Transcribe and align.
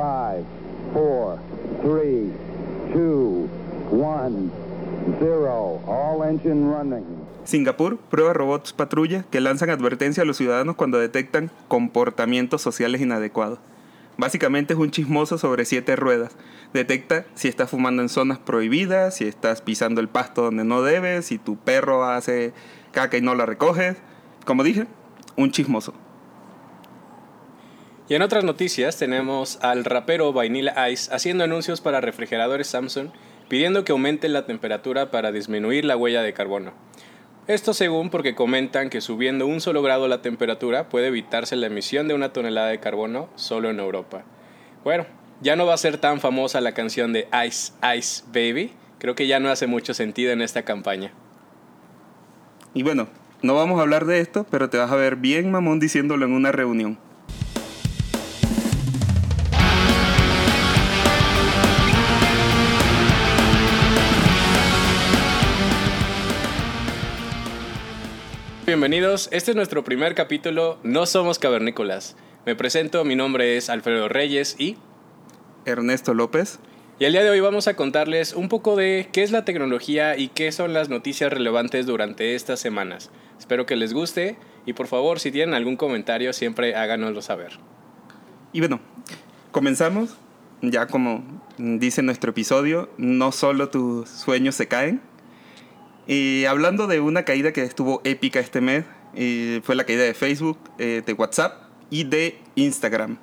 5, 0.00 0.46
4, 0.94 1.38
3, 1.82 2.32
2, 2.94 3.48
1, 3.90 4.50
0. 5.20 5.80
All 5.86 6.22
engine 6.26 6.72
running. 6.72 7.04
Singapur 7.44 7.98
prueba 7.98 8.32
robots 8.32 8.72
patrulla 8.72 9.24
que 9.30 9.40
lanzan 9.40 9.68
advertencia 9.68 10.22
a 10.22 10.26
los 10.26 10.38
ciudadanos 10.38 10.76
cuando 10.76 10.98
detectan 10.98 11.50
comportamientos 11.68 12.62
sociales 12.62 13.02
inadecuados. 13.02 13.58
Básicamente 14.16 14.72
es 14.72 14.78
un 14.78 14.90
chismoso 14.90 15.36
sobre 15.36 15.66
siete 15.66 15.96
ruedas. 15.96 16.32
Detecta 16.72 17.26
si 17.34 17.48
estás 17.48 17.68
fumando 17.68 18.00
en 18.00 18.08
zonas 18.08 18.38
prohibidas, 18.38 19.16
si 19.16 19.26
estás 19.26 19.60
pisando 19.60 20.00
el 20.00 20.08
pasto 20.08 20.42
donde 20.42 20.64
no 20.64 20.80
debes, 20.80 21.26
si 21.26 21.36
tu 21.36 21.56
perro 21.56 22.04
hace 22.04 22.54
caca 22.92 23.18
y 23.18 23.20
no 23.20 23.34
la 23.34 23.44
recoges. 23.44 23.98
Como 24.46 24.64
dije, 24.64 24.86
un 25.36 25.50
chismoso. 25.50 25.92
Y 28.10 28.16
en 28.16 28.22
otras 28.22 28.42
noticias 28.42 28.98
tenemos 28.98 29.60
al 29.62 29.84
rapero 29.84 30.32
Vanilla 30.32 30.90
Ice 30.90 31.14
haciendo 31.14 31.44
anuncios 31.44 31.80
para 31.80 32.00
refrigeradores 32.00 32.66
Samsung 32.66 33.10
pidiendo 33.48 33.84
que 33.84 33.92
aumente 33.92 34.28
la 34.28 34.46
temperatura 34.46 35.12
para 35.12 35.30
disminuir 35.30 35.84
la 35.84 35.96
huella 35.96 36.20
de 36.20 36.32
carbono. 36.32 36.72
Esto 37.46 37.72
según 37.72 38.10
porque 38.10 38.34
comentan 38.34 38.90
que 38.90 39.00
subiendo 39.00 39.46
un 39.46 39.60
solo 39.60 39.80
grado 39.80 40.08
la 40.08 40.22
temperatura 40.22 40.88
puede 40.88 41.06
evitarse 41.06 41.54
la 41.54 41.68
emisión 41.68 42.08
de 42.08 42.14
una 42.14 42.32
tonelada 42.32 42.66
de 42.66 42.80
carbono 42.80 43.28
solo 43.36 43.70
en 43.70 43.78
Europa. 43.78 44.24
Bueno, 44.82 45.06
ya 45.40 45.54
no 45.54 45.64
va 45.66 45.74
a 45.74 45.78
ser 45.78 45.96
tan 45.96 46.18
famosa 46.18 46.60
la 46.60 46.72
canción 46.72 47.12
de 47.12 47.28
Ice 47.46 47.74
Ice 47.96 48.24
Baby. 48.32 48.72
Creo 48.98 49.14
que 49.14 49.28
ya 49.28 49.38
no 49.38 49.50
hace 49.50 49.68
mucho 49.68 49.94
sentido 49.94 50.32
en 50.32 50.42
esta 50.42 50.64
campaña. 50.64 51.12
Y 52.74 52.82
bueno, 52.82 53.06
no 53.42 53.54
vamos 53.54 53.78
a 53.78 53.82
hablar 53.82 54.04
de 54.04 54.18
esto, 54.18 54.46
pero 54.50 54.68
te 54.68 54.78
vas 54.78 54.90
a 54.90 54.96
ver 54.96 55.14
bien 55.14 55.52
mamón 55.52 55.78
diciéndolo 55.78 56.26
en 56.26 56.32
una 56.32 56.50
reunión. 56.50 56.98
Bienvenidos, 68.70 69.28
este 69.32 69.50
es 69.50 69.56
nuestro 69.56 69.82
primer 69.82 70.14
capítulo 70.14 70.78
No 70.84 71.04
Somos 71.04 71.40
Cavernícolas. 71.40 72.14
Me 72.46 72.54
presento, 72.54 73.04
mi 73.04 73.16
nombre 73.16 73.56
es 73.56 73.68
Alfredo 73.68 74.08
Reyes 74.08 74.54
y... 74.60 74.76
Ernesto 75.64 76.14
López. 76.14 76.60
Y 77.00 77.04
el 77.04 77.10
día 77.10 77.24
de 77.24 77.30
hoy 77.30 77.40
vamos 77.40 77.66
a 77.66 77.74
contarles 77.74 78.32
un 78.32 78.48
poco 78.48 78.76
de 78.76 79.08
qué 79.12 79.24
es 79.24 79.32
la 79.32 79.44
tecnología 79.44 80.16
y 80.16 80.28
qué 80.28 80.52
son 80.52 80.72
las 80.72 80.88
noticias 80.88 81.32
relevantes 81.32 81.84
durante 81.84 82.36
estas 82.36 82.60
semanas. 82.60 83.10
Espero 83.40 83.66
que 83.66 83.74
les 83.74 83.92
guste 83.92 84.38
y 84.64 84.72
por 84.72 84.86
favor 84.86 85.18
si 85.18 85.32
tienen 85.32 85.56
algún 85.56 85.74
comentario 85.74 86.32
siempre 86.32 86.76
háganoslo 86.76 87.22
saber. 87.22 87.58
Y 88.52 88.60
bueno, 88.60 88.78
comenzamos. 89.50 90.16
Ya 90.62 90.86
como 90.86 91.24
dice 91.58 92.02
nuestro 92.02 92.30
episodio, 92.30 92.88
no 92.98 93.32
solo 93.32 93.68
tus 93.68 94.08
sueños 94.08 94.54
se 94.54 94.68
caen, 94.68 95.02
y 96.10 96.44
hablando 96.46 96.88
de 96.88 96.98
una 96.98 97.22
caída 97.22 97.52
que 97.52 97.62
estuvo 97.62 98.00
épica 98.02 98.40
este 98.40 98.60
mes, 98.60 98.84
fue 99.62 99.76
la 99.76 99.84
caída 99.84 100.02
de 100.02 100.12
Facebook, 100.12 100.58
eh, 100.78 101.04
de 101.06 101.12
WhatsApp 101.12 101.62
y 101.88 102.02
de 102.02 102.36
Instagram. 102.56 103.18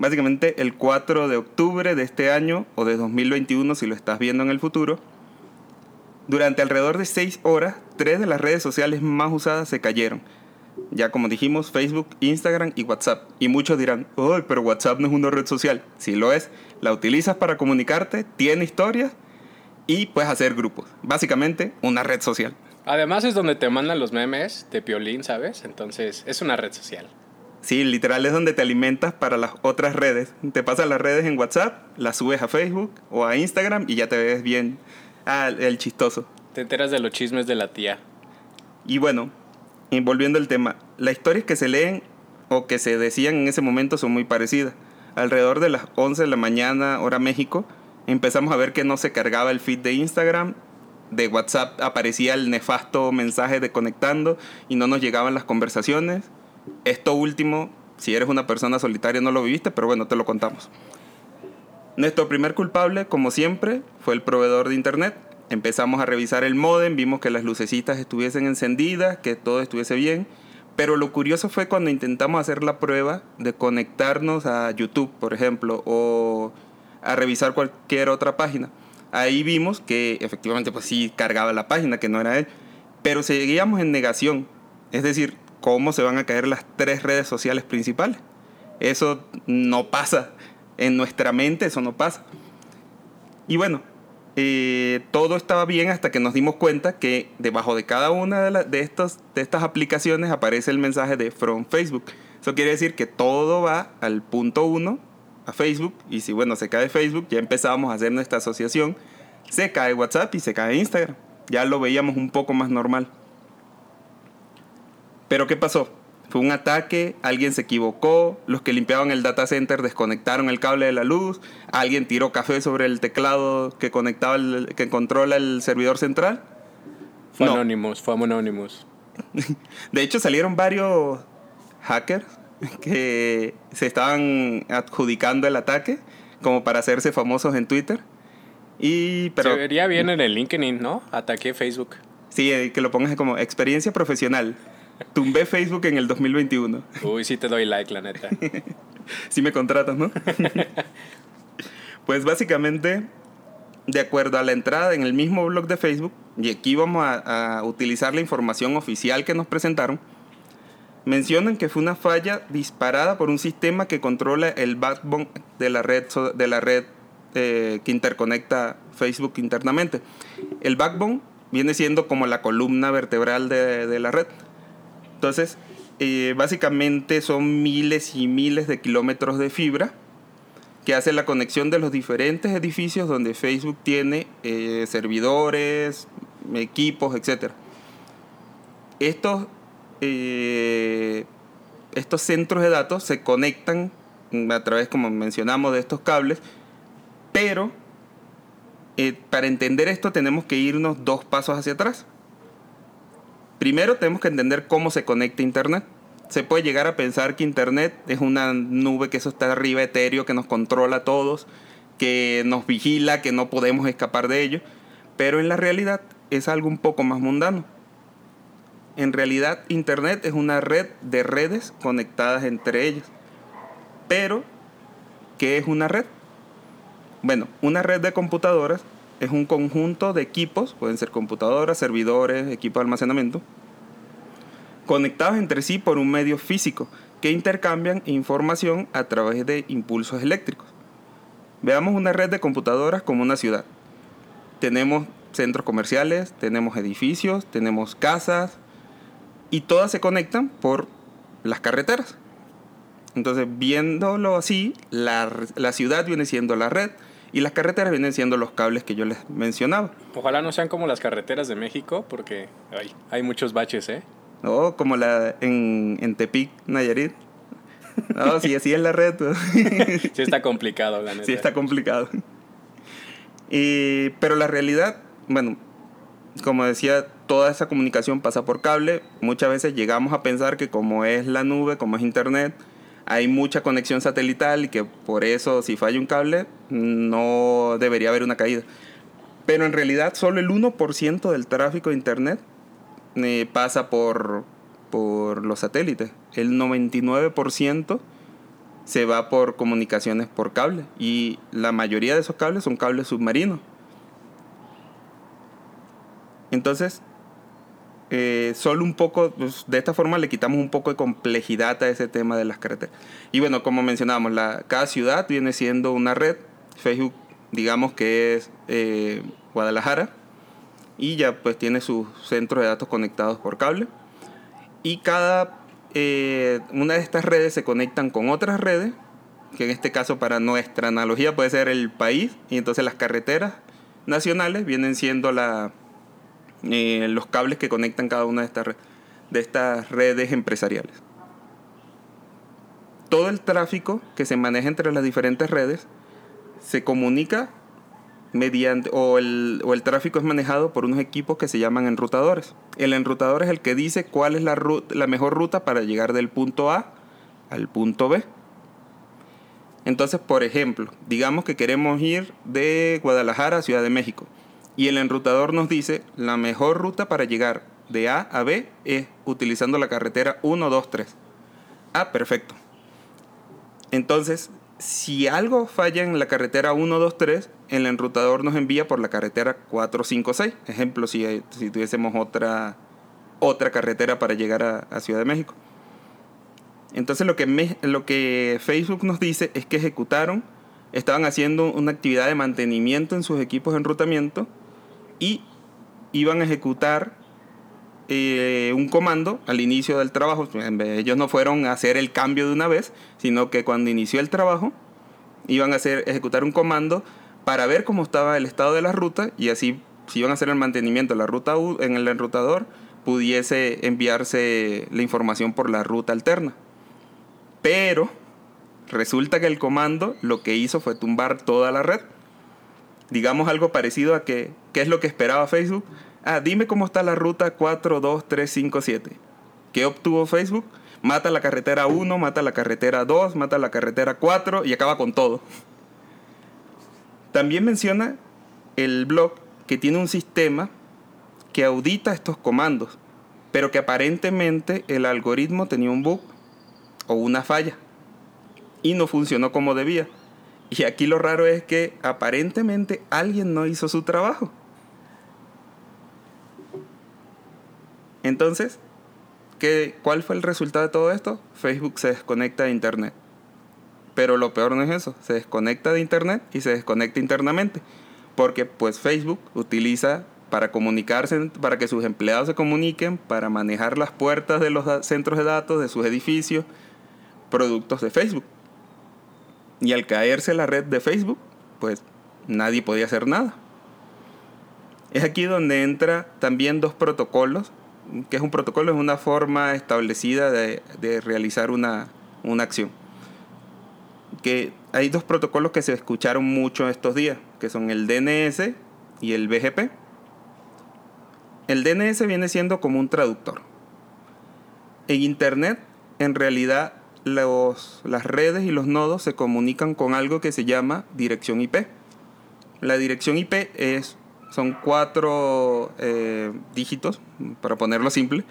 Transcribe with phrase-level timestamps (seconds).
[0.00, 4.42] Básicamente el 4 de octubre de este año o de 2021 si lo estás viendo
[4.42, 4.98] en el futuro,
[6.26, 10.20] durante alrededor de 6 horas, tres de las redes sociales más usadas se cayeron.
[10.90, 13.30] Ya como dijimos, Facebook, Instagram y WhatsApp.
[13.38, 15.84] Y muchos dirán, ¡ay, pero WhatsApp no es una red social!
[15.98, 19.12] Si lo es, la utilizas para comunicarte, tiene historias
[19.86, 20.86] y puedes hacer grupos.
[21.02, 22.54] Básicamente, una red social.
[22.86, 25.64] Además es donde te mandan los memes de Piolín, ¿sabes?
[25.64, 27.08] Entonces, es una red social.
[27.62, 30.34] Sí, literal es donde te alimentas para las otras redes.
[30.52, 34.06] Te pasas las redes en WhatsApp, las subes a Facebook o a Instagram y ya
[34.06, 34.76] te ves bien
[35.24, 36.28] ah, el chistoso.
[36.52, 38.00] Te enteras de los chismes de la tía.
[38.86, 39.30] Y bueno,
[39.88, 42.02] y volviendo al tema, las historias que se leen
[42.50, 44.74] o que se decían en ese momento son muy parecidas.
[45.14, 47.64] Alrededor de las 11 de la mañana, hora México,
[48.06, 50.54] empezamos a ver que no se cargaba el feed de Instagram,
[51.10, 54.38] de WhatsApp aparecía el nefasto mensaje de conectando
[54.68, 56.24] y no nos llegaban las conversaciones.
[56.84, 60.70] Esto último, si eres una persona solitaria no lo viviste, pero bueno, te lo contamos.
[61.96, 65.14] Nuestro primer culpable, como siempre, fue el proveedor de internet.
[65.50, 70.26] Empezamos a revisar el modem, vimos que las lucecitas estuviesen encendidas, que todo estuviese bien.
[70.74, 75.84] Pero lo curioso fue cuando intentamos hacer la prueba de conectarnos a YouTube, por ejemplo,
[75.86, 76.52] o
[77.04, 78.70] a revisar cualquier otra página.
[79.12, 82.48] Ahí vimos que efectivamente pues sí cargaba la página, que no era él,
[83.02, 84.48] pero seguíamos en negación.
[84.90, 88.18] Es decir, ¿cómo se van a caer las tres redes sociales principales?
[88.80, 90.32] Eso no pasa.
[90.78, 92.24] En nuestra mente eso no pasa.
[93.46, 93.82] Y bueno,
[94.34, 98.64] eh, todo estaba bien hasta que nos dimos cuenta que debajo de cada una de,
[98.64, 102.04] de, estos, de estas aplicaciones aparece el mensaje de From Facebook.
[102.40, 104.98] Eso quiere decir que todo va al punto uno
[105.46, 108.96] a Facebook y si bueno se cae Facebook ya empezamos a hacer nuestra asociación,
[109.50, 111.16] se cae WhatsApp y se cae Instagram.
[111.48, 113.08] Ya lo veíamos un poco más normal.
[115.28, 115.90] Pero ¿qué pasó?
[116.30, 120.86] Fue un ataque, alguien se equivocó, los que limpiaban el data center desconectaron el cable
[120.86, 121.40] de la luz,
[121.70, 126.42] alguien tiró café sobre el teclado que conectaba el, que controla el servidor central.
[127.32, 128.86] Fue Anonymous, fue Anonymous.
[129.92, 131.20] De hecho salieron varios
[131.82, 132.24] hackers
[132.80, 135.98] que se estaban adjudicando el ataque
[136.42, 138.00] como para hacerse famosos en Twitter.
[138.78, 141.02] Y, pero, se vería bien en el LinkedIn, ¿no?
[141.10, 141.96] Ataque Facebook.
[142.28, 144.56] Sí, eh, que lo pongas como experiencia profesional.
[145.12, 146.82] Tumbé Facebook en el 2021.
[147.02, 148.28] Uy, sí te doy like, la neta.
[149.28, 150.10] sí me contratas, ¿no?
[152.06, 153.04] pues básicamente,
[153.86, 157.58] de acuerdo a la entrada en el mismo blog de Facebook, y aquí vamos a,
[157.58, 160.00] a utilizar la información oficial que nos presentaron,
[161.04, 165.28] mencionan que fue una falla disparada por un sistema que controla el backbone
[165.58, 166.04] de la red,
[166.34, 166.84] de la red
[167.34, 170.00] eh, que interconecta Facebook internamente.
[170.60, 171.20] El backbone
[171.50, 174.26] viene siendo como la columna vertebral de, la red.
[175.14, 175.58] Entonces,
[175.98, 179.92] eh, básicamente son miles y miles de kilómetros de fibra
[180.84, 186.08] que hace la conexión de los diferentes edificios donde Facebook tiene eh, servidores,
[186.54, 187.52] equipos, etc.
[189.00, 189.46] Estos
[190.00, 191.24] eh,
[191.94, 193.90] estos centros de datos se conectan
[194.30, 196.38] mm, a través, como mencionamos, de estos cables,
[197.32, 197.70] pero
[198.96, 202.06] eh, para entender esto tenemos que irnos dos pasos hacia atrás.
[203.58, 205.84] Primero tenemos que entender cómo se conecta Internet.
[206.28, 210.24] Se puede llegar a pensar que Internet es una nube que eso está arriba etéreo,
[210.24, 211.46] que nos controla a todos,
[211.98, 214.60] que nos vigila, que no podemos escapar de ello,
[215.16, 216.00] pero en la realidad
[216.30, 217.64] es algo un poco más mundano.
[218.96, 223.06] En realidad Internet es una red de redes conectadas entre ellas.
[224.06, 224.44] Pero,
[225.36, 226.04] ¿qué es una red?
[227.22, 228.84] Bueno, una red de computadoras
[229.18, 233.42] es un conjunto de equipos, pueden ser computadoras, servidores, equipos de almacenamiento,
[234.86, 236.88] conectados entre sí por un medio físico
[237.20, 240.68] que intercambian información a través de impulsos eléctricos.
[241.62, 243.64] Veamos una red de computadoras como una ciudad.
[244.60, 248.58] Tenemos centros comerciales, tenemos edificios, tenemos casas
[249.54, 250.88] y todas se conectan por
[251.44, 252.18] las carreteras.
[253.14, 256.90] Entonces, viéndolo así, la, la ciudad viene siendo la red
[257.30, 259.92] y las carreteras vienen siendo los cables que yo les mencionaba.
[260.16, 264.02] Ojalá no sean como las carreteras de México, porque hay, hay muchos baches, ¿eh?
[264.42, 267.12] No, como la en, en Tepic, Nayarit.
[268.12, 269.14] No, sí, así es la red.
[269.52, 271.26] sí está complicado, la neta.
[271.26, 272.08] Sí está complicado.
[273.50, 274.96] Y, pero la realidad,
[275.28, 275.56] bueno,
[276.42, 279.02] como decía, toda esa comunicación pasa por cable.
[279.20, 282.54] Muchas veces llegamos a pensar que como es la nube, como es internet,
[283.06, 288.22] hay mucha conexión satelital y que por eso si falla un cable no debería haber
[288.22, 288.62] una caída.
[289.46, 292.40] Pero en realidad solo el 1% del tráfico de Internet
[293.16, 294.44] eh, pasa por,
[294.90, 296.12] por los satélites.
[296.34, 298.00] El 99%
[298.84, 303.60] se va por comunicaciones por cable y la mayoría de esos cables son cables submarinos.
[306.50, 307.02] Entonces,
[308.16, 311.88] eh, solo un poco, pues, de esta forma le quitamos un poco de complejidad a
[311.88, 312.94] ese tema de las carreteras.
[313.32, 316.36] Y bueno, como mencionábamos, la, cada ciudad viene siendo una red.
[316.76, 317.12] Facebook,
[317.50, 319.22] digamos que es eh,
[319.52, 320.10] Guadalajara,
[320.96, 323.88] y ya pues tiene sus centros de datos conectados por cable.
[324.84, 325.58] Y cada
[325.94, 328.92] eh, una de estas redes se conectan con otras redes,
[329.56, 333.54] que en este caso para nuestra analogía puede ser el país, y entonces las carreteras
[334.06, 335.72] nacionales vienen siendo la,
[336.70, 338.76] eh, los cables que conectan cada una de estas,
[339.30, 341.02] de estas redes empresariales.
[343.08, 345.86] Todo el tráfico que se maneja entre las diferentes redes
[346.60, 347.50] se comunica
[348.32, 352.54] mediante, o el, o el tráfico es manejado por unos equipos que se llaman enrutadores.
[352.76, 354.56] El enrutador es el que dice cuál es la,
[354.90, 356.92] la mejor ruta para llegar del punto A
[357.50, 358.24] al punto B.
[359.84, 364.26] Entonces, por ejemplo, digamos que queremos ir de Guadalajara a Ciudad de México.
[364.76, 369.06] Y el enrutador nos dice la mejor ruta para llegar de A a B es
[369.24, 371.14] utilizando la carretera 1, 2, 3.
[371.92, 372.54] Ah, perfecto.
[373.90, 378.98] Entonces, si algo falla en la carretera 1, 2, 3, el enrutador nos envía por
[378.98, 380.54] la carretera 4, 5, 6.
[380.66, 382.76] Ejemplo, si, si tuviésemos otra,
[383.38, 385.54] otra carretera para llegar a, Ciudad de México.
[386.94, 390.44] Entonces lo que, lo que Facebook nos dice es que ejecutaron,
[390.92, 394.46] estaban haciendo una actividad de mantenimiento en sus equipos de enrutamiento
[395.24, 395.40] y
[396.12, 397.16] iban a ejecutar
[398.08, 400.46] eh, un comando al inicio del trabajo.
[400.52, 404.28] Ellos no fueron a hacer el cambio de una vez, sino que cuando inició el
[404.28, 404.72] trabajo
[405.46, 407.02] iban a hacer, ejecutar un comando
[407.46, 410.50] para ver cómo estaba el estado de la ruta y así si iban a hacer
[410.50, 412.66] el mantenimiento de la ruta en el enrutador
[413.06, 416.54] pudiese enviarse la información por la ruta alterna.
[417.62, 418.10] Pero
[418.90, 422.02] resulta que el comando lo que hizo fue tumbar toda la red
[423.10, 425.84] digamos algo parecido a que, ¿qué es lo que esperaba Facebook?
[426.24, 429.16] Ah, dime cómo está la ruta 4, 2, 3, 5, 7.
[429.72, 430.66] ¿Qué obtuvo Facebook?
[431.00, 435.12] Mata la carretera 1, mata la carretera 2, mata la carretera 4 y acaba con
[435.12, 435.40] todo.
[437.32, 438.16] También menciona
[438.76, 439.34] el blog
[439.66, 440.70] que tiene un sistema
[441.52, 442.98] que audita estos comandos,
[443.52, 446.20] pero que aparentemente el algoritmo tenía un bug
[447.06, 447.76] o una falla
[448.82, 450.08] y no funcionó como debía.
[450.70, 454.50] Y aquí lo raro es que aparentemente alguien no hizo su trabajo.
[458.24, 458.80] Entonces,
[459.60, 461.38] ¿qué, ¿cuál fue el resultado de todo esto?
[461.54, 463.14] Facebook se desconecta de Internet.
[464.16, 467.80] Pero lo peor no es eso, se desconecta de Internet y se desconecta internamente.
[468.34, 474.10] Porque pues Facebook utiliza para comunicarse, para que sus empleados se comuniquen, para manejar las
[474.10, 476.64] puertas de los centros de datos, de sus edificios,
[477.50, 478.44] productos de Facebook.
[479.80, 481.38] Y al caerse la red de Facebook,
[481.78, 482.02] pues
[482.46, 483.54] nadie podía hacer nada.
[485.12, 487.70] Es aquí donde entra también dos protocolos,
[488.30, 492.08] que es un protocolo, es una forma establecida de, realizar una,
[492.60, 492.90] acción.
[494.42, 498.74] que hay dos protocolos que se escucharon mucho estos días, que son el DNS
[499.20, 499.90] y el BGP.
[501.66, 503.62] El DNS viene siendo como un traductor.
[505.08, 505.80] En Internet,
[506.18, 506.94] en realidad,
[507.24, 511.86] los, las redes y los nodos se comunican con algo que se llama dirección IP.
[512.80, 514.16] La dirección IP es,
[514.54, 517.20] son cuatro eh, dígitos,
[517.60, 518.44] para ponerlo simple,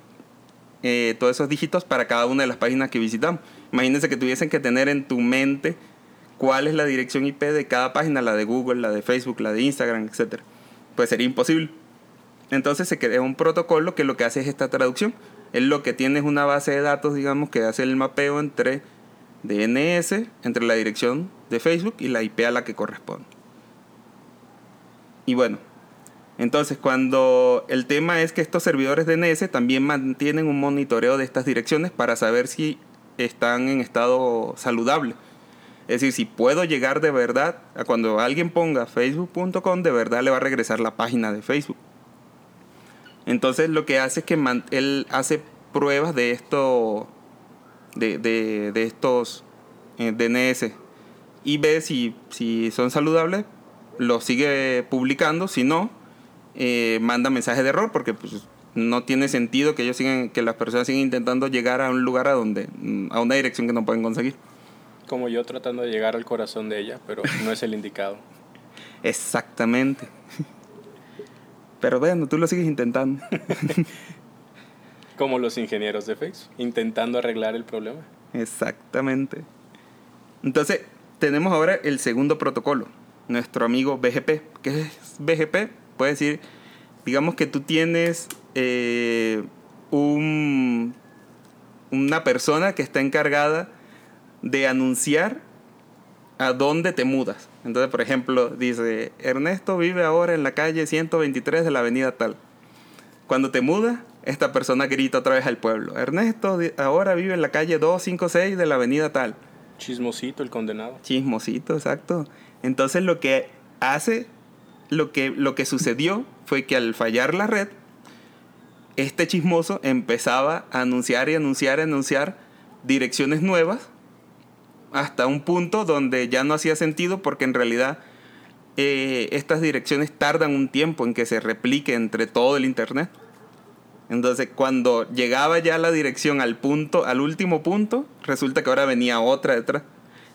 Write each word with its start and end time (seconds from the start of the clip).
eh, 0.83 1.15
todos 1.19 1.37
esos 1.37 1.49
dígitos 1.49 1.85
para 1.85 2.07
cada 2.07 2.27
una 2.27 2.43
de 2.43 2.47
las 2.47 2.57
páginas 2.57 2.91
que 2.91 2.99
visitamos. 2.99 3.41
Imagínense 3.73 4.09
que 4.09 4.17
tuviesen 4.17 4.51
que 4.51 4.61
tener 4.61 4.89
en 4.89 5.05
tu 5.05 5.21
mente 5.21 5.77
cuál 6.37 6.67
es 6.67 6.75
la 6.75 6.85
dirección 6.85 7.27
IP 7.27 7.43
de 7.43 7.67
cada 7.67 7.93
página, 7.93 8.23
la 8.23 8.35
de 8.35 8.45
Google, 8.45 8.81
la 8.81 8.91
de 8.91 9.03
Facebook, 9.03 9.41
la 9.41 9.53
de 9.53 9.63
Instagram, 9.63 10.09
etc. 10.09 10.41
Pues 10.95 11.09
sería 11.09 11.27
imposible. 11.27 11.71
Entonces 12.51 12.89
se 12.89 12.99
crea 12.99 13.23
un 13.23 13.35
protocolo 13.35 13.95
que 13.95 14.05
lo 14.05 14.17
que 14.17 14.25
hace 14.25 14.41
es 14.41 14.49
esta 14.49 14.69
traducción. 14.69 15.15
Él 15.55 15.69
lo 15.69 15.85
que 15.85 15.93
tiene 15.93 16.19
es 16.19 16.25
una 16.25 16.45
base 16.45 16.73
de 16.73 16.81
datos, 16.81 17.15
digamos, 17.15 17.49
que 17.49 17.63
hace 17.63 17.85
el 17.85 17.95
mapeo 17.95 18.41
entre 18.41 18.83
DNS, 19.45 20.27
entre 20.43 20.65
la 20.65 20.75
dirección 20.75 21.31
de 21.49 21.61
Facebook 21.61 21.95
y 22.01 22.09
la 22.09 22.25
IP 22.25 22.41
a 22.41 22.51
la 22.51 22.65
que 22.65 22.75
corresponde. 22.75 23.25
Y 25.27 25.35
bueno, 25.35 25.59
entonces 26.39 26.77
cuando 26.77 27.65
el 27.69 27.87
tema 27.87 28.21
es 28.21 28.33
que 28.33 28.41
estos 28.41 28.65
servidores 28.65 29.07
DNS 29.07 29.49
también 29.49 29.85
mantienen 29.85 30.49
un 30.49 30.59
monitoreo 30.59 31.19
de 31.19 31.25
estas 31.25 31.45
direcciones 31.45 31.93
para 31.93 32.17
saber 32.17 32.49
si 32.49 32.81
están 33.17 33.69
en 33.69 33.81
estado 33.81 34.55
saludable. 34.57 35.15
Es 35.87 36.01
decir, 36.01 36.13
si 36.13 36.25
puedo 36.25 36.65
llegar 36.65 37.01
de 37.01 37.13
verdad 37.13 37.59
a 37.77 37.85
cuando 37.85 38.19
alguien 38.19 38.51
ponga 38.51 38.87
facebook.com, 38.87 39.83
de 39.85 39.93
verdad 39.93 40.23
le 40.25 40.33
va 40.33 40.39
a 40.39 40.41
regresar 40.41 40.81
la 40.81 40.97
página 40.97 41.33
de 41.33 41.43
Facebook. 41.43 41.77
Entonces 43.27 43.71
lo 43.71 43.87
que 43.87 43.99
hace 43.99 44.21
es 44.21 44.27
que 44.27 44.39
él 44.71 45.07
hace 45.11 45.43
pruebas 45.73 46.15
de 46.15 46.31
esto, 46.31 47.09
de, 47.97 48.19
de, 48.19 48.83
estos 48.83 49.45
eh, 49.99 50.13
DNS 50.13 50.73
y 51.45 51.59
ve 51.59 51.81
si, 51.81 52.15
si 52.31 52.71
son 52.71 52.91
saludables, 52.91 53.45
los 53.99 54.25
sigue 54.25 54.85
publicando, 54.89 55.49
si 55.49 55.65
no, 55.65 55.91
eh, 56.55 56.99
manda 57.01 57.31
mensajes 57.31 57.63
de 57.63 57.71
error 57.71 57.93
porque 57.93 58.15
pues, 58.15 58.47
no 58.75 59.05
tiene 59.05 59.29
sentido 59.29 59.75
que 59.75 59.83
ellos 59.83 59.97
sigan, 59.97 60.31
que 60.31 60.43
las 60.43 60.55
personas 60.55 60.87
sigan 60.87 61.03
intentando 61.03 61.47
llegar 61.49 61.81
a 61.81 61.91
un 61.91 62.03
lugar 62.03 62.29
a 62.29 62.33
donde, 62.33 62.69
a 63.11 63.21
una 63.21 63.35
dirección 63.35 63.67
que 63.67 63.73
no 63.73 63.85
pueden 63.85 64.03
conseguir. 64.03 64.35
Como 65.07 65.29
yo 65.29 65.45
tratando 65.45 65.83
de 65.83 65.91
llegar 65.91 66.17
al 66.17 66.25
corazón 66.25 66.69
de 66.69 66.81
ella, 66.81 66.99
pero 67.07 67.23
no 67.45 67.53
es 67.53 67.63
el 67.63 67.75
indicado. 67.75 68.17
Exactamente. 69.03 70.09
Pero 71.85 72.01
bueno, 72.01 72.27
tú 72.27 72.39
lo 72.39 72.47
sigues 72.47 72.65
intentando. 72.65 73.23
Como 75.19 75.39
los 75.39 75.59
ingenieros 75.59 76.07
de 76.07 76.17
Facebook, 76.17 76.55
intentando 76.57 77.19
arreglar 77.19 77.55
el 77.55 77.65
problema. 77.65 78.01
Exactamente. 78.33 79.43
Entonces, 80.43 80.81
tenemos 81.19 81.53
ahora 81.53 81.75
el 81.75 81.99
segundo 81.99 82.39
protocolo, 82.39 82.89
nuestro 83.29 83.67
amigo 83.67 83.99
BGP. 83.99 84.63
¿Qué 84.63 84.81
es 84.81 85.17
BGP? 85.19 85.73
Puede 85.99 86.13
decir, 86.13 86.41
digamos 87.05 87.35
que 87.35 87.45
tú 87.47 87.61
tienes 87.61 88.29
eh, 88.55 89.45
un, 89.91 90.95
una 91.91 92.25
persona 92.25 92.75
que 92.75 92.81
está 92.81 93.03
encargada 93.03 93.69
de 94.41 94.69
anunciar 94.69 95.43
a 96.39 96.55
dónde 96.55 96.95
te 96.95 97.05
mudas. 97.05 97.51
Entonces, 97.65 97.91
por 97.91 98.01
ejemplo, 98.01 98.51
dice, 98.51 99.13
Ernesto 99.19 99.79
vive 99.79 100.05
ahora 100.05 100.35
en 100.35 100.43
la 100.43 100.53
calle 100.53 100.87
123 100.87 101.65
de 101.65 101.71
la 101.71 101.81
avenida 101.81 102.13
tal. 102.13 102.37
Cuando 103.27 103.51
te 103.51 103.63
mudas, 103.63 104.01
esta 104.25 104.53
persona 104.53 104.87
grita 104.87 105.19
otra 105.19 105.35
vez 105.35 105.47
al 105.47 105.57
pueblo, 105.57 105.97
Ernesto 105.97 106.59
ahora 106.77 107.15
vive 107.15 107.35
en 107.35 107.41
la 107.41 107.51
calle 107.51 107.79
256 107.79 108.59
de 108.59 108.67
la 108.67 108.75
avenida 108.75 109.13
tal. 109.13 109.35
Chismosito 109.79 110.43
el 110.43 110.51
condenado. 110.51 110.99
Chismosito, 111.03 111.75
exacto. 111.75 112.27
Entonces 112.63 113.03
lo 113.03 113.19
que 113.19 113.49
hace, 113.81 114.27
lo 114.91 115.13
que, 115.13 115.31
lo 115.31 115.55
que 115.55 115.65
sucedió 115.65 116.25
fue 116.47 116.67
que 116.67 116.77
al 116.77 116.95
fallar 116.95 117.35
la 117.35 117.47
red, 117.47 117.69
este 118.97 119.27
chismoso 119.27 119.81
empezaba 119.83 120.67
a 120.71 120.83
anunciar 120.83 121.29
y 121.29 121.35
anunciar 121.35 121.79
y 121.79 121.83
anunciar 121.83 122.37
direcciones 122.85 123.43
nuevas 123.43 123.89
hasta 124.95 125.27
un 125.27 125.41
punto 125.41 125.85
donde 125.85 126.29
ya 126.29 126.45
no 126.45 126.55
hacía 126.55 126.77
sentido 126.77 127.21
porque 127.21 127.45
en 127.45 127.53
realidad 127.53 127.99
eh, 128.77 129.29
estas 129.33 129.61
direcciones 129.61 130.13
tardan 130.13 130.55
un 130.55 130.69
tiempo 130.69 131.05
en 131.05 131.15
que 131.15 131.27
se 131.27 131.41
replique 131.41 131.95
entre 131.95 132.29
todo 132.29 132.57
el 132.57 132.65
internet. 132.65 133.11
Entonces, 134.09 134.49
cuando 134.55 135.11
llegaba 135.11 135.59
ya 135.59 135.79
la 135.79 135.91
dirección 135.91 136.41
al 136.41 136.57
punto, 136.57 137.05
al 137.07 137.21
último 137.21 137.65
punto, 137.65 138.07
resulta 138.23 138.63
que 138.63 138.71
ahora 138.71 138.85
venía 138.85 139.19
otra 139.19 139.57
detrás. 139.57 139.83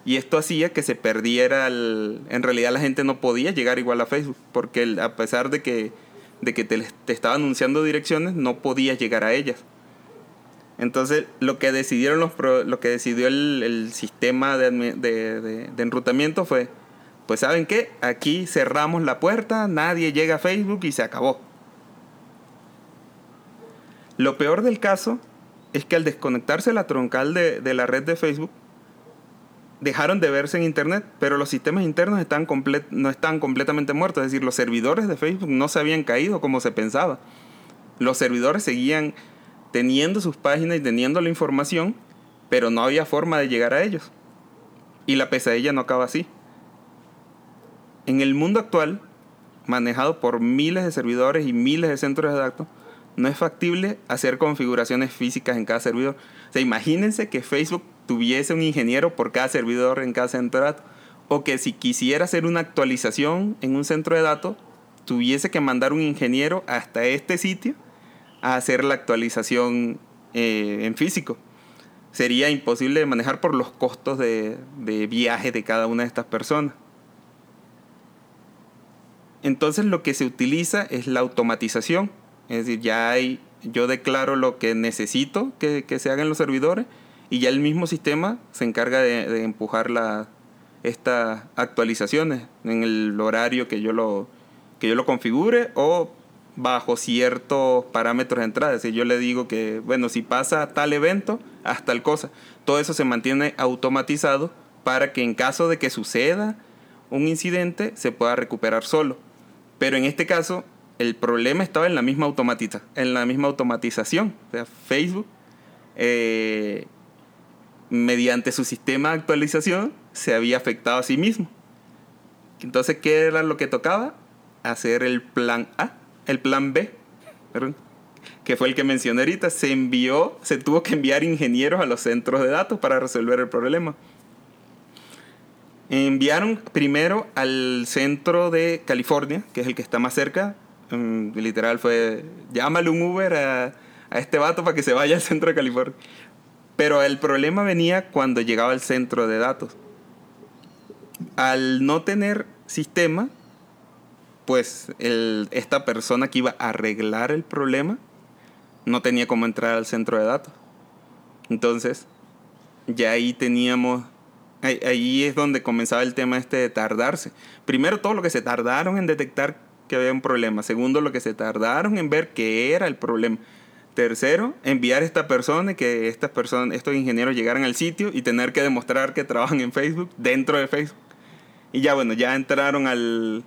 Y 0.04 0.18
esto 0.18 0.38
hacía 0.38 0.74
que 0.74 0.84
se 0.84 0.96
perdiera 0.96 1.68
el... 1.68 2.20
En 2.30 2.44
realidad 2.44 2.74
la 2.74 2.82
gente 2.82 3.06
no 3.06 3.22
podía 3.22 3.52
llegar 3.52 3.80
igual 3.80 4.02
a 4.02 4.08
Facebook, 4.08 4.38
porque 4.52 4.98
a 5.02 5.16
pesar 5.16 5.50
de 5.52 5.62
que, 5.62 5.94
de 6.42 6.54
que 6.54 6.66
te, 6.66 6.86
te 7.06 7.14
estaba 7.14 7.36
anunciando 7.36 7.82
direcciones, 7.82 8.34
no 8.34 8.60
podías 8.60 8.98
llegar 8.98 9.24
a 9.24 9.32
ellas. 9.32 9.64
Entonces, 10.80 11.26
lo 11.42 11.60
que 11.60 11.74
decidieron 11.74 12.20
los 12.20 12.32
lo 12.66 12.80
que 12.80 12.88
decidió 12.88 13.28
el, 13.28 13.92
sistema 13.94 14.58
de, 14.58 14.72
de, 14.72 15.84
enrutamiento 15.84 16.46
fue, 16.46 16.70
pues 17.28 17.42
saben 17.42 17.66
qué, 17.66 17.92
aquí 18.02 18.48
cerramos 18.48 19.04
la 19.04 19.20
puerta, 19.20 19.68
nadie 19.68 20.14
llega 20.14 20.36
a 20.36 20.40
Facebook 20.40 20.80
y 20.84 20.94
se 20.94 21.04
acabó. 21.04 21.42
Lo 24.16 24.38
peor 24.38 24.62
del 24.62 24.80
caso 24.80 25.20
es 25.74 25.84
que 25.86 25.98
al 25.98 26.06
desconectarse 26.06 26.74
la 26.74 26.88
troncal 26.88 27.34
de, 27.34 27.74
la 27.74 27.86
red 27.86 28.04
de 28.04 28.16
Facebook, 28.16 28.50
dejaron 29.82 30.20
de 30.20 30.30
verse 30.30 30.58
en 30.58 30.64
Internet, 30.64 31.06
pero 31.20 31.38
los 31.38 31.50
sistemas 31.50 31.84
internos 31.84 32.20
están 32.20 32.48
no 32.90 33.10
están 33.10 33.40
completamente 33.40 33.94
muertos, 33.94 34.26
es 34.26 34.32
decir, 34.32 34.44
los 34.44 34.56
servidores 34.56 35.08
de 35.08 35.16
Facebook 35.16 35.50
no 35.50 35.68
se 35.68 35.80
habían 35.80 36.04
caído 36.04 36.42
como 36.42 36.60
se 36.60 36.72
pensaba. 36.72 37.20
Los 38.00 38.18
servidores 38.18 38.64
seguían 38.64 39.14
teniendo 39.72 40.22
sus 40.22 40.38
páginas 40.38 40.78
y 40.78 40.82
teniendo 40.82 41.22
la 41.22 41.30
información, 41.30 41.96
pero 42.50 42.70
no 42.70 42.84
había 42.84 43.06
forma 43.06 43.38
de 43.40 43.48
llegar 43.48 43.74
a 43.74 43.84
ellos. 43.84 44.12
Y 45.06 45.16
la 45.16 45.30
pesadilla 45.30 45.74
no 45.74 45.82
acaba 45.82 46.06
así. 46.06 46.26
En 48.06 48.22
el 48.22 48.34
mundo 48.34 48.60
actual, 48.60 49.02
manejado 49.66 50.20
por 50.20 50.40
miles 50.40 50.84
de 50.84 50.92
servidores 50.92 51.46
y 51.46 51.54
miles 51.54 51.90
de 51.90 51.98
centros 51.98 52.34
de 52.34 52.40
datos, 52.40 52.68
no 53.16 53.28
es 53.28 53.38
factible 53.38 54.00
hacer 54.08 54.38
configuraciones 54.38 55.12
físicas 55.12 55.58
en 55.58 55.66
cada 55.66 55.80
servidor. 55.80 56.16
O 56.50 56.54
sea, 56.54 56.62
imagínense 56.62 57.30
que 57.30 57.42
Facebook 57.42 57.84
tuviese 58.08 58.54
un 58.54 58.64
ingeniero 58.64 59.16
por 59.16 59.32
cada 59.32 59.50
servidor 59.50 60.00
en 60.00 60.14
cada 60.14 60.28
centro 60.28 60.62
de 60.62 60.68
datos. 60.68 60.86
O 61.28 61.44
que 61.44 61.58
si 61.60 61.74
quisiera 61.74 62.26
hacer 62.26 62.46
una 62.46 62.62
actualización 62.62 63.58
en 63.62 63.76
un 63.76 63.84
centro 63.84 64.16
de 64.16 64.24
datos, 64.24 64.56
tuviese 65.06 65.52
que 65.52 65.60
mandar 65.60 65.94
un 65.94 66.02
ingeniero 66.02 66.64
hasta 66.66 67.04
este 67.04 67.38
sitio 67.38 67.76
a 68.42 68.56
hacer 68.56 68.84
la 68.84 68.94
actualización 68.94 70.00
eh, 70.34 70.80
en 70.82 70.96
físico. 70.96 71.38
Sería 72.12 72.50
imposible 72.50 73.00
de 73.00 73.06
manejar 73.06 73.40
por 73.40 73.54
los 73.54 73.72
costos 73.72 74.18
de, 74.18 74.58
viaje 75.10 75.52
de 75.52 75.64
cada 75.64 75.88
una 75.88 76.04
de 76.04 76.08
estas 76.08 76.26
personas. 76.26 76.74
Entonces 79.42 79.86
lo 79.86 80.04
que 80.04 80.14
se 80.14 80.26
utiliza 80.26 80.84
es 80.84 81.08
la 81.08 81.20
automatización. 81.20 82.12
Es 82.50 82.66
decir, 82.66 82.82
ya 82.82 83.12
hay, 83.12 83.40
yo 83.64 83.88
declaro 83.88 84.36
lo 84.36 84.58
que 84.58 84.76
necesito 84.76 85.52
que, 85.60 85.84
se 86.00 86.10
haga 86.10 86.24
en 86.24 86.30
los 86.30 86.38
servidores 86.38 86.86
y 87.30 87.40
ya 87.40 87.50
el 87.50 87.60
mismo 87.60 87.88
sistema 87.88 88.40
se 88.52 88.66
encarga 88.66 89.02
de, 89.02 89.44
empujar 89.44 89.92
la, 89.92 90.28
estas 90.84 91.44
actualizaciones 91.56 92.44
en 92.64 92.84
el 92.84 93.20
horario 93.22 93.68
que 93.68 93.82
yo 93.82 93.94
lo, 93.94 94.28
que 94.80 94.88
yo 94.88 94.96
lo 94.96 95.06
configure 95.06 95.70
o 95.76 96.12
bajo 96.60 96.98
ciertos 96.98 97.86
parámetros 97.86 98.40
de 98.40 98.46
entrada. 98.46 98.80
Si 98.80 98.92
yo 98.92 99.06
le 99.06 99.18
digo 99.18 99.48
que, 99.48 99.82
bueno, 99.84 100.10
si 100.10 100.22
pasa 100.22 100.74
tal 100.74 100.92
evento, 100.92 101.40
hasta 101.64 101.86
tal 101.86 102.04
cosa, 102.04 102.30
todo 102.66 102.80
eso 102.80 102.94
se 102.94 103.06
mantiene 103.06 103.54
automatizado 103.58 104.52
para 104.84 105.14
que 105.14 105.24
en 105.24 105.36
caso 105.36 105.70
de 105.70 105.80
que 105.80 105.90
suceda 105.90 106.58
un 107.10 107.28
incidente 107.28 107.94
se 107.96 108.12
pueda 108.12 108.36
recuperar 108.36 108.84
solo. 108.84 109.18
Pero 109.78 109.96
en 109.96 110.04
este 110.04 110.26
caso, 110.26 110.66
el 111.00 111.16
problema 111.16 111.64
estaba 111.64 111.88
en 111.88 111.96
la 111.96 112.02
misma, 112.02 112.26
automatiza, 112.26 112.82
en 112.96 113.14
la 113.14 113.26
misma 113.26 113.48
automatización. 113.48 114.36
O 114.54 114.66
Facebook, 114.88 115.26
eh, 115.96 116.88
mediante 117.90 118.52
su 118.52 118.66
sistema 118.66 119.10
de 119.10 119.16
actualización, 119.16 119.94
se 120.12 120.36
había 120.36 120.58
afectado 120.58 121.00
a 121.00 121.04
sí 121.04 121.16
mismo. 121.16 121.50
Entonces, 122.60 122.98
¿qué 122.98 123.22
era 123.22 123.44
lo 123.44 123.56
que 123.56 123.68
tocaba? 123.68 124.14
Hacer 124.64 125.04
el 125.04 125.22
plan 125.22 125.70
A, 125.78 125.94
el 126.30 126.40
plan 126.40 126.74
B, 126.74 126.92
que 128.44 128.56
fue 128.56 128.68
el 128.68 128.76
que 128.76 128.84
mencioné 128.84 129.22
ahorita. 129.22 129.50
Se 129.50 129.72
envió, 129.72 130.38
se 130.44 130.58
tuvo 130.58 130.84
que 130.84 130.94
enviar 130.94 131.24
ingenieros 131.24 131.82
a 131.82 131.86
los 131.86 132.02
centros 132.02 132.42
de 132.42 132.50
datos 132.50 132.80
para 132.80 133.00
resolver 133.00 133.40
el 133.40 133.50
problema. 133.50 133.96
Enviaron 135.90 136.62
primero 136.72 137.26
al 137.34 137.86
centro 137.88 138.52
de 138.52 138.84
California, 138.86 139.44
que 139.54 139.62
es 139.62 139.68
el 139.68 139.74
que 139.74 139.82
está 139.82 139.98
más 139.98 140.14
cerca. 140.14 140.56
Mm, 140.92 141.32
literal 141.36 141.80
fue, 141.80 142.24
llámale 142.54 142.92
un 142.92 143.02
Uber 143.02 143.34
a, 143.34 143.74
a 144.12 144.20
este 144.20 144.38
vato 144.38 144.64
para 144.64 144.76
que 144.76 144.84
se 144.84 144.94
vaya 144.94 145.16
al 145.16 145.22
centro 145.24 145.50
de 145.50 145.56
California. 145.56 145.96
Pero 146.76 147.02
el 147.02 147.18
problema 147.18 147.64
venía 147.64 148.10
cuando 148.10 148.40
llegaba 148.42 148.72
al 148.72 148.82
centro 148.82 149.28
de 149.28 149.40
datos. 149.40 149.76
Al 151.36 151.84
no 151.86 152.04
tener 152.04 152.46
sistema, 152.68 153.30
pues 154.50 154.88
esta 155.52 155.86
persona 155.86 156.28
que 156.32 156.40
iba 156.40 156.56
a 156.58 156.70
arreglar 156.70 157.32
el 157.32 157.44
problema 157.44 158.00
no 158.84 159.04
tenía 159.04 159.28
cómo 159.28 159.46
entrar 159.46 159.76
al 159.76 159.86
centro 159.86 160.18
de 160.18 160.26
datos. 160.26 160.52
Entonces, 161.52 162.08
ya 162.88 163.12
ahí 163.12 163.34
teníamos 163.34 164.06
Ahí, 164.64 165.24
es 165.24 165.36
donde 165.36 165.62
comenzaba 165.62 166.02
el 166.02 166.16
tema 166.16 166.38
este 166.38 166.58
de 166.58 166.70
tardarse. 166.72 167.32
Primero, 167.66 168.00
todo 168.00 168.16
lo 168.16 168.24
que 168.24 168.32
se 168.32 168.42
tardaron 168.42 168.98
en 168.98 169.06
detectar 169.06 169.60
que 169.88 169.96
había 169.96 170.12
un 170.12 170.22
problema. 170.22 170.64
Segundo, 170.64 171.00
lo 171.00 171.12
que 171.12 171.20
se 171.20 171.36
tardaron 171.36 172.00
en 172.00 172.10
ver 172.10 172.30
qué 172.30 172.74
era 172.74 172.88
el 172.88 172.96
problema. 172.96 173.38
Tercero, 173.94 174.56
enviar 174.64 175.04
a 175.04 175.06
esta 175.06 175.28
persona 175.28 175.74
y 175.74 175.76
que 175.76 176.08
estas 176.08 176.32
personas, 176.32 176.76
estos 176.76 176.96
ingenieros 176.96 177.36
llegaran 177.36 177.64
al 177.66 177.76
sitio 177.76 178.10
y 178.12 178.24
tener 178.24 178.52
que 178.52 178.64
demostrar 178.64 179.14
que 179.14 179.24
trabajan 179.24 179.62
en 179.62 179.72
Facebook, 179.72 180.10
dentro 180.18 180.58
de 180.58 180.68
Facebook. 180.68 180.98
Y 181.72 181.82
ya 181.82 181.94
bueno, 181.94 182.14
ya 182.14 182.36
entraron 182.36 182.88
al, 182.88 183.46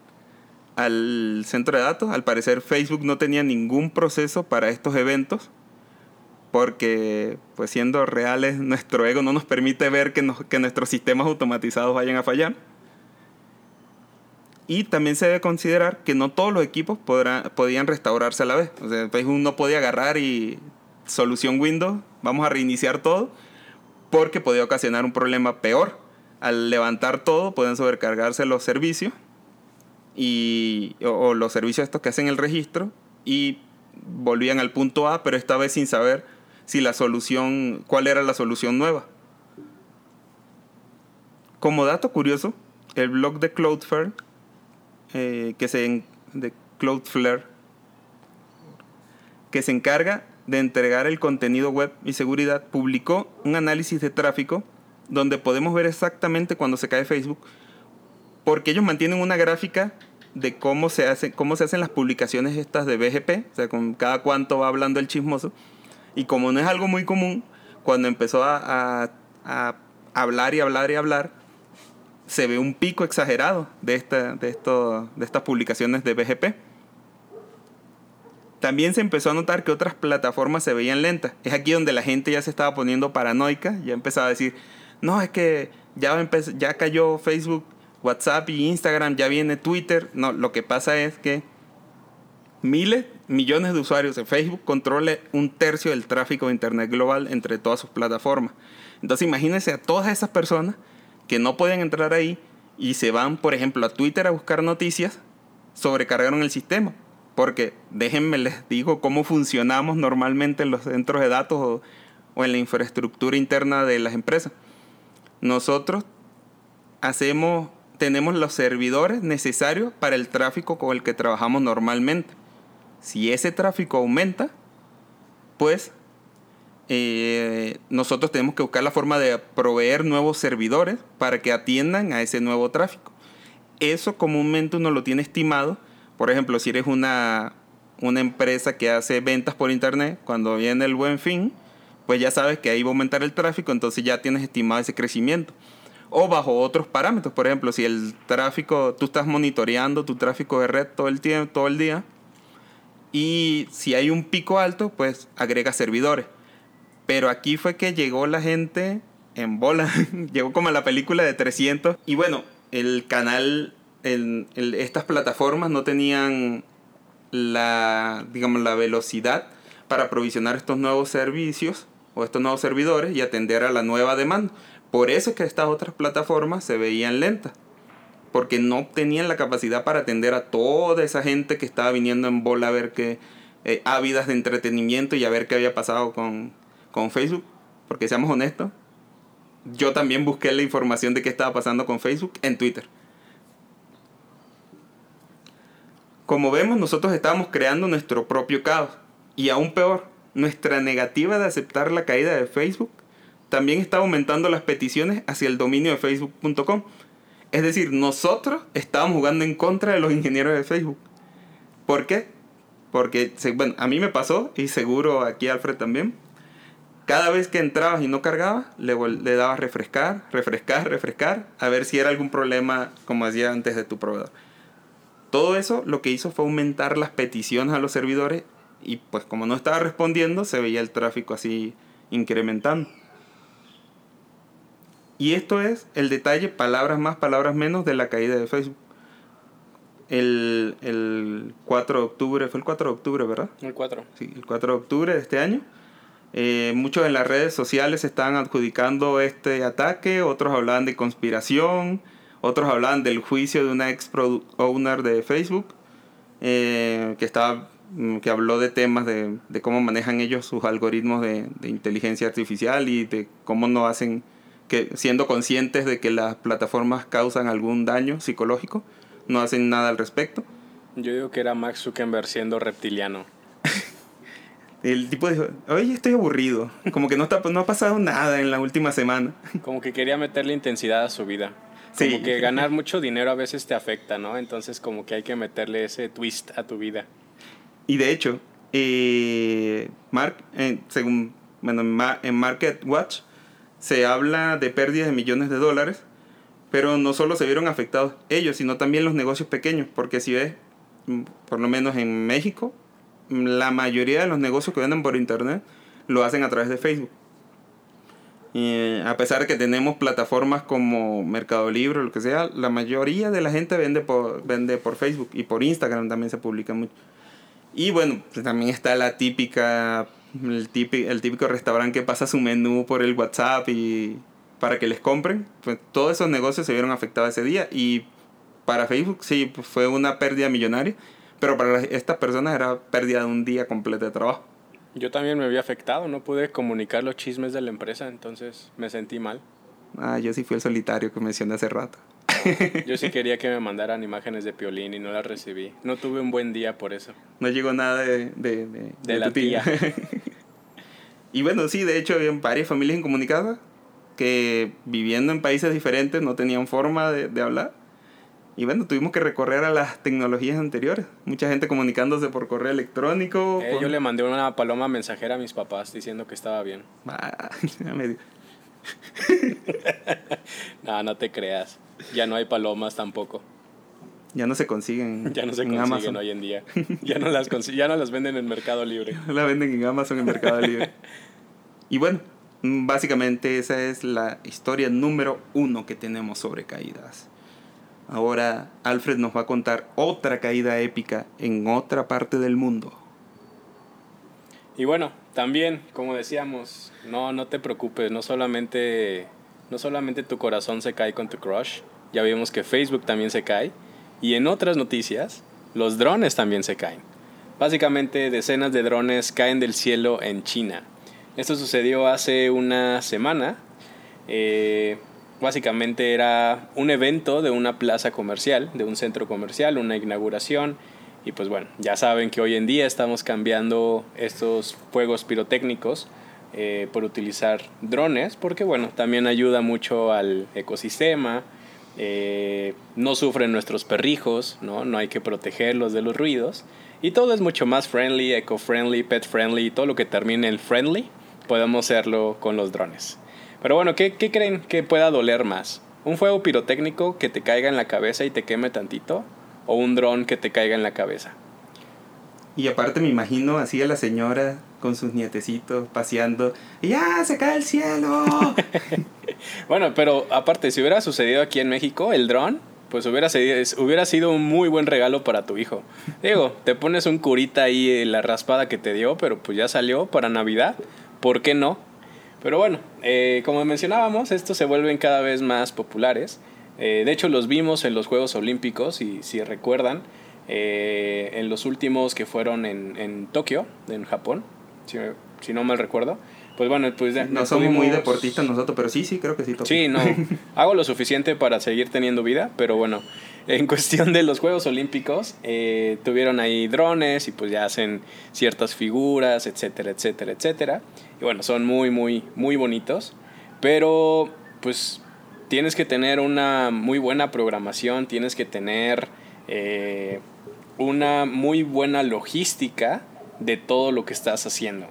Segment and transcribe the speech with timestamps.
[0.77, 2.11] al centro de datos.
[2.11, 5.51] Al parecer Facebook no tenía ningún proceso para estos eventos
[6.53, 11.95] porque pues siendo reales nuestro ego no nos permite ver que, que nuestros sistemas automatizados
[11.95, 12.55] vayan a fallar.
[14.69, 18.71] Y también se debe considerar que no todos los equipos podían restaurarse a la vez.
[18.81, 20.59] O sea, Facebook no podía agarrar y
[21.07, 23.31] solución Windows, vamos a reiniciar todo,
[24.11, 25.99] porque podía ocasionar un problema peor.
[26.41, 29.13] Al levantar todo, pueden sobrecargarse los servicios
[30.15, 32.91] y, o, los servicios estos que hacen el registro
[33.25, 33.59] y
[34.07, 36.25] volvían al punto A, pero esta vez sin saber
[36.67, 39.07] si la solución, cuál era la solución nueva.
[41.61, 42.55] Como dato curioso,
[42.95, 44.13] el blog de Cloudflare,
[45.15, 47.45] eh, que se, de Cloudflare,
[49.51, 54.65] que se encarga de entregar el contenido web y seguridad, publicó un análisis de tráfico
[55.09, 57.39] donde podemos ver exactamente cuando se cae Facebook,
[58.45, 59.93] porque ellos mantienen una gráfica
[60.35, 63.95] de cómo se, hace, cómo se hacen las publicaciones estas de BGP, o sea, con
[63.95, 65.53] cada cuánto va hablando el chismoso,
[66.15, 67.45] y como no es algo muy común,
[67.83, 69.11] cuando empezó a,
[70.15, 71.33] hablar y hablar y hablar,
[72.27, 76.55] se ve un pico exagerado de, esta, de, esto, de estas publicaciones de BGP.
[78.61, 81.33] También se empezó a notar que otras plataformas se veían lentas.
[81.43, 84.55] Es aquí donde la gente ya se estaba poniendo paranoica, ya empezaba a decir,
[85.01, 87.65] no, es que ya, ya cayó Facebook,
[88.03, 90.11] WhatsApp y Instagram, ya viene Twitter.
[90.15, 91.43] No, lo que pasa es que
[92.63, 97.59] miles, millones de usuarios de Facebook controle un tercio del tráfico de Internet global entre
[97.59, 98.53] todas sus plataformas.
[99.03, 100.77] Entonces imagínense a todas esas personas
[101.29, 102.39] que no pueden entrar ahí
[102.79, 105.21] y se van, por ejemplo, a Twitter a buscar noticias,
[105.75, 106.95] sobrecargaron el sistema.
[107.35, 111.83] Porque déjenme les digo cómo funcionamos normalmente en los centros de datos o,
[112.35, 114.53] o en la infraestructura interna de las empresas.
[115.41, 116.05] Nosotros
[117.01, 117.69] hacemos,
[118.03, 122.35] tenemos los servidores necesarios para el tráfico con el que trabajamos normalmente
[123.03, 124.51] si ese tráfico aumenta,
[125.59, 125.93] pues
[126.89, 132.23] eh, nosotros tenemos que buscar la forma de proveer nuevos servidores para que atiendan a
[132.23, 133.13] ese nuevo tráfico.
[133.81, 135.79] Eso comúnmente uno lo tiene estimado.
[136.17, 137.55] Por ejemplo, si eres una,
[138.01, 141.53] una empresa que hace ventas por internet, cuando viene el buen fin,
[142.07, 144.95] pues ya sabes que ahí va a aumentar el tráfico, entonces ya tienes estimado ese
[144.95, 145.53] crecimiento.
[146.15, 150.67] O bajo otros parámetros, por ejemplo, si el tráfico, tú estás monitoreando tu tráfico de
[150.67, 152.05] red todo el tiempo, todo el día,
[153.13, 156.27] y si hay un pico alto, pues agrega servidores.
[157.07, 159.01] Pero aquí fue que llegó la gente
[159.35, 159.91] en bola.
[160.33, 161.97] llegó como a la película de 300.
[162.07, 166.65] Y bueno, el canal, estas plataformas no tenían
[167.31, 169.49] la, digamos, la velocidad
[169.89, 174.53] para provisionar estos nuevos servicios o estos nuevos servidores y atender a la nueva demanda.
[174.91, 177.53] Por eso es que estas otras plataformas se veían lentas
[178.33, 182.43] porque no tenían la capacidad para atender a toda esa gente que estaba viniendo en
[182.43, 183.19] bola a ver qué,
[183.65, 186.53] eh, ávidas de entretenimiento y a ver qué había pasado con,
[186.91, 187.45] con Facebook.
[187.87, 188.71] Porque seamos honestos,
[189.67, 192.87] yo también busqué la información de qué estaba pasando con Facebook en Twitter.
[196.25, 198.91] Como vemos, nosotros estábamos creando nuestro propio caos.
[199.37, 202.91] Y aún peor, nuestra negativa de aceptar la caída de Facebook
[203.49, 206.85] también está aumentando las peticiones hacia el dominio de facebook.com
[207.53, 210.97] es decir, nosotros estábamos jugando en contra de los ingenieros de Facebook.
[211.87, 212.27] ¿Por qué?
[212.91, 216.15] Porque, bueno, a mí me pasó, y seguro aquí Alfred también.
[217.05, 221.85] Cada vez que entrabas y no cargaba, le, le dabas refrescar, refrescar, refrescar, a ver
[221.85, 224.31] si era algún problema como hacía antes de tu proveedor.
[225.31, 228.45] Todo eso lo que hizo fue aumentar las peticiones a los servidores
[228.83, 231.75] y pues como no estaba respondiendo se veía el tráfico así
[232.11, 232.89] incrementando.
[235.19, 238.77] Y esto es el detalle, palabras más, palabras menos, de la caída de Facebook.
[240.09, 243.51] El, el 4 de octubre, fue el 4 de octubre, ¿verdad?
[243.61, 244.05] El 4.
[244.19, 245.61] Sí, el 4 de octubre de este año.
[246.33, 252.01] Eh, muchos en las redes sociales estaban adjudicando este ataque, otros hablaban de conspiración,
[252.41, 254.11] otros hablaban del juicio de una ex
[254.57, 255.67] owner de Facebook,
[256.41, 257.69] eh, que, estaba,
[258.23, 262.89] que habló de temas de, de, cómo manejan ellos sus algoritmos de, de inteligencia artificial
[262.89, 264.23] y de cómo no hacen
[264.69, 268.83] que siendo conscientes de que las plataformas causan algún daño psicológico,
[269.29, 270.45] no hacen nada al respecto.
[270.97, 273.27] Yo digo que era Max Zuckerberg siendo reptiliano.
[274.83, 276.71] El tipo dijo, oye, estoy aburrido.
[276.91, 279.35] Como que no, está, no ha pasado nada en la última semana.
[279.63, 281.53] Como que quería meterle intensidad a su vida.
[281.99, 284.39] Como que ganar mucho dinero a veces te afecta, ¿no?
[284.39, 287.05] Entonces como que hay que meterle ese twist a tu vida.
[287.87, 288.41] Y de hecho,
[288.73, 291.83] eh, Mark, eh, según bueno,
[292.23, 293.21] en Market Watch,
[293.79, 296.03] se habla de pérdidas de millones de dólares,
[296.71, 300.55] pero no solo se vieron afectados ellos, sino también los negocios pequeños, porque si ves,
[301.07, 302.75] mm, por lo menos en México,
[303.29, 305.63] mm, la mayoría de los negocios que venden por internet
[306.09, 307.11] lo hacen a través de Facebook.
[308.55, 312.69] Eh, a pesar de que tenemos plataformas como Mercado Libre o lo que sea, la
[312.69, 316.75] mayoría de la gente vende por, vende por Facebook y por Instagram también se publica
[316.75, 316.93] mucho.
[317.75, 320.09] Y bueno, pues también está la típica
[320.43, 324.19] el típico, el típico restaurante que pasa su menú por el WhatsApp y
[324.61, 328.05] para que les compren, pues todos esos negocios se vieron afectados ese día y
[328.65, 330.95] para Facebook sí pues, fue una pérdida millonaria,
[331.41, 334.45] pero para estas personas era pérdida de un día completo de trabajo.
[334.95, 338.91] Yo también me había afectado, no pude comunicar los chismes de la empresa, entonces me
[338.91, 339.41] sentí mal.
[339.99, 341.99] Ah, yo sí fui el solitario que mencioné hace rato.
[342.87, 345.73] Yo sí quería que me mandaran imágenes de Piolín y no las recibí.
[345.85, 347.13] No tuve un buen día por eso.
[347.41, 349.63] No llegó nada de, de, de, la tía.
[351.33, 353.59] y bueno, sí, de hecho, había varias familias incomunicadas
[354.17, 357.75] que viviendo en países diferentes no tenían forma de, hablar.
[358.55, 361.07] Y bueno, tuvimos que recorrer a las tecnologías anteriores.
[361.25, 363.61] Mucha gente comunicándose por correo electrónico.
[363.63, 366.83] Eh, yo le mandé una paloma mensajera a mis papás diciendo que estaba bien.
[367.09, 367.51] Ah,
[370.83, 371.79] no, no te creas.
[372.15, 373.43] Ya no hay palomas tampoco.
[374.35, 375.33] Ya no se consiguen.
[375.35, 376.63] Ya no se consiguen hoy en día.
[377.03, 379.17] Ya no las ya no las venden en Mercado Libre.
[379.29, 380.93] la venden en Amazon en Mercado Libre.
[381.89, 382.21] y bueno,
[382.63, 387.29] básicamente esa es la historia número uno que tenemos sobre caídas.
[388.09, 393.02] Ahora Alfred nos va a contar otra caída épica en otra parte del mundo.
[394.77, 399.27] Y bueno, también, como decíamos, no, no te preocupes, no solamente,
[399.71, 401.81] no solamente tu corazón se cae con tu crush,
[402.13, 403.71] ya vimos que Facebook también se cae,
[404.23, 405.43] y en otras noticias,
[405.75, 407.01] los drones también se caen.
[407.59, 410.85] Básicamente, decenas de drones caen del cielo en China.
[411.37, 413.57] Esto sucedió hace una semana.
[414.29, 414.99] Eh,
[415.41, 420.77] básicamente era un evento de una plaza comercial, de un centro comercial, una inauguración
[421.25, 426.09] y pues bueno, ya saben que hoy en día estamos cambiando estos fuegos pirotécnicos
[426.53, 431.43] eh, por utilizar drones, porque bueno, también ayuda mucho al ecosistema,
[431.97, 434.85] eh, no sufren nuestros perrijos, ¿no?
[434.85, 436.65] no hay que protegerlos de los ruidos,
[437.01, 441.09] y todo es mucho más friendly, eco-friendly, pet-friendly, todo lo que termine en friendly,
[441.49, 443.19] podemos hacerlo con los drones.
[443.63, 445.83] Pero bueno, ¿qué, ¿qué creen que pueda doler más?
[446.05, 449.25] ¿Un fuego pirotécnico que te caiga en la cabeza y te queme tantito?
[449.67, 451.33] O un dron que te caiga en la cabeza.
[452.57, 457.39] Y aparte me imagino así a la señora con sus nietecitos paseando y ¡ya se
[457.39, 458.27] cae el cielo!
[459.69, 464.05] bueno, pero aparte, si hubiera sucedido aquí en México, el dron, pues hubiera sido, hubiera
[464.05, 465.83] sido un muy buen regalo para tu hijo.
[466.23, 469.69] Digo, te pones un curita ahí en la raspada que te dio, pero pues ya
[469.69, 470.75] salió para Navidad,
[471.21, 471.79] ¿por qué no?
[472.43, 476.39] Pero bueno, eh, como mencionábamos, estos se vuelven cada vez más populares
[476.79, 480.03] eh, de hecho, los vimos en los Juegos Olímpicos, y si recuerdan,
[480.49, 484.43] eh, en los últimos que fueron en, en Tokio, en Japón,
[484.87, 484.99] si,
[485.41, 486.19] si, no mal recuerdo.
[486.57, 489.57] Pues bueno, pues no somos muy deportistas nosotros, pero sí, sí, creo que sí.
[489.65, 490.01] Sí, no.
[490.55, 493.03] hago lo suficiente para seguir teniendo vida, pero bueno,
[493.47, 498.75] en cuestión de los Juegos Olímpicos, eh, tuvieron ahí drones y pues ya hacen ciertas
[498.75, 500.83] figuras, etcétera, etcétera, etcétera.
[501.21, 503.15] Y bueno, son muy, muy, muy bonitos.
[503.61, 504.29] Pero
[504.61, 505.02] pues
[505.53, 509.09] tienes que tener una muy buena programación, tienes que tener
[509.49, 510.21] eh,
[510.79, 513.03] una muy buena logística
[513.39, 514.87] de todo lo que estás haciendo.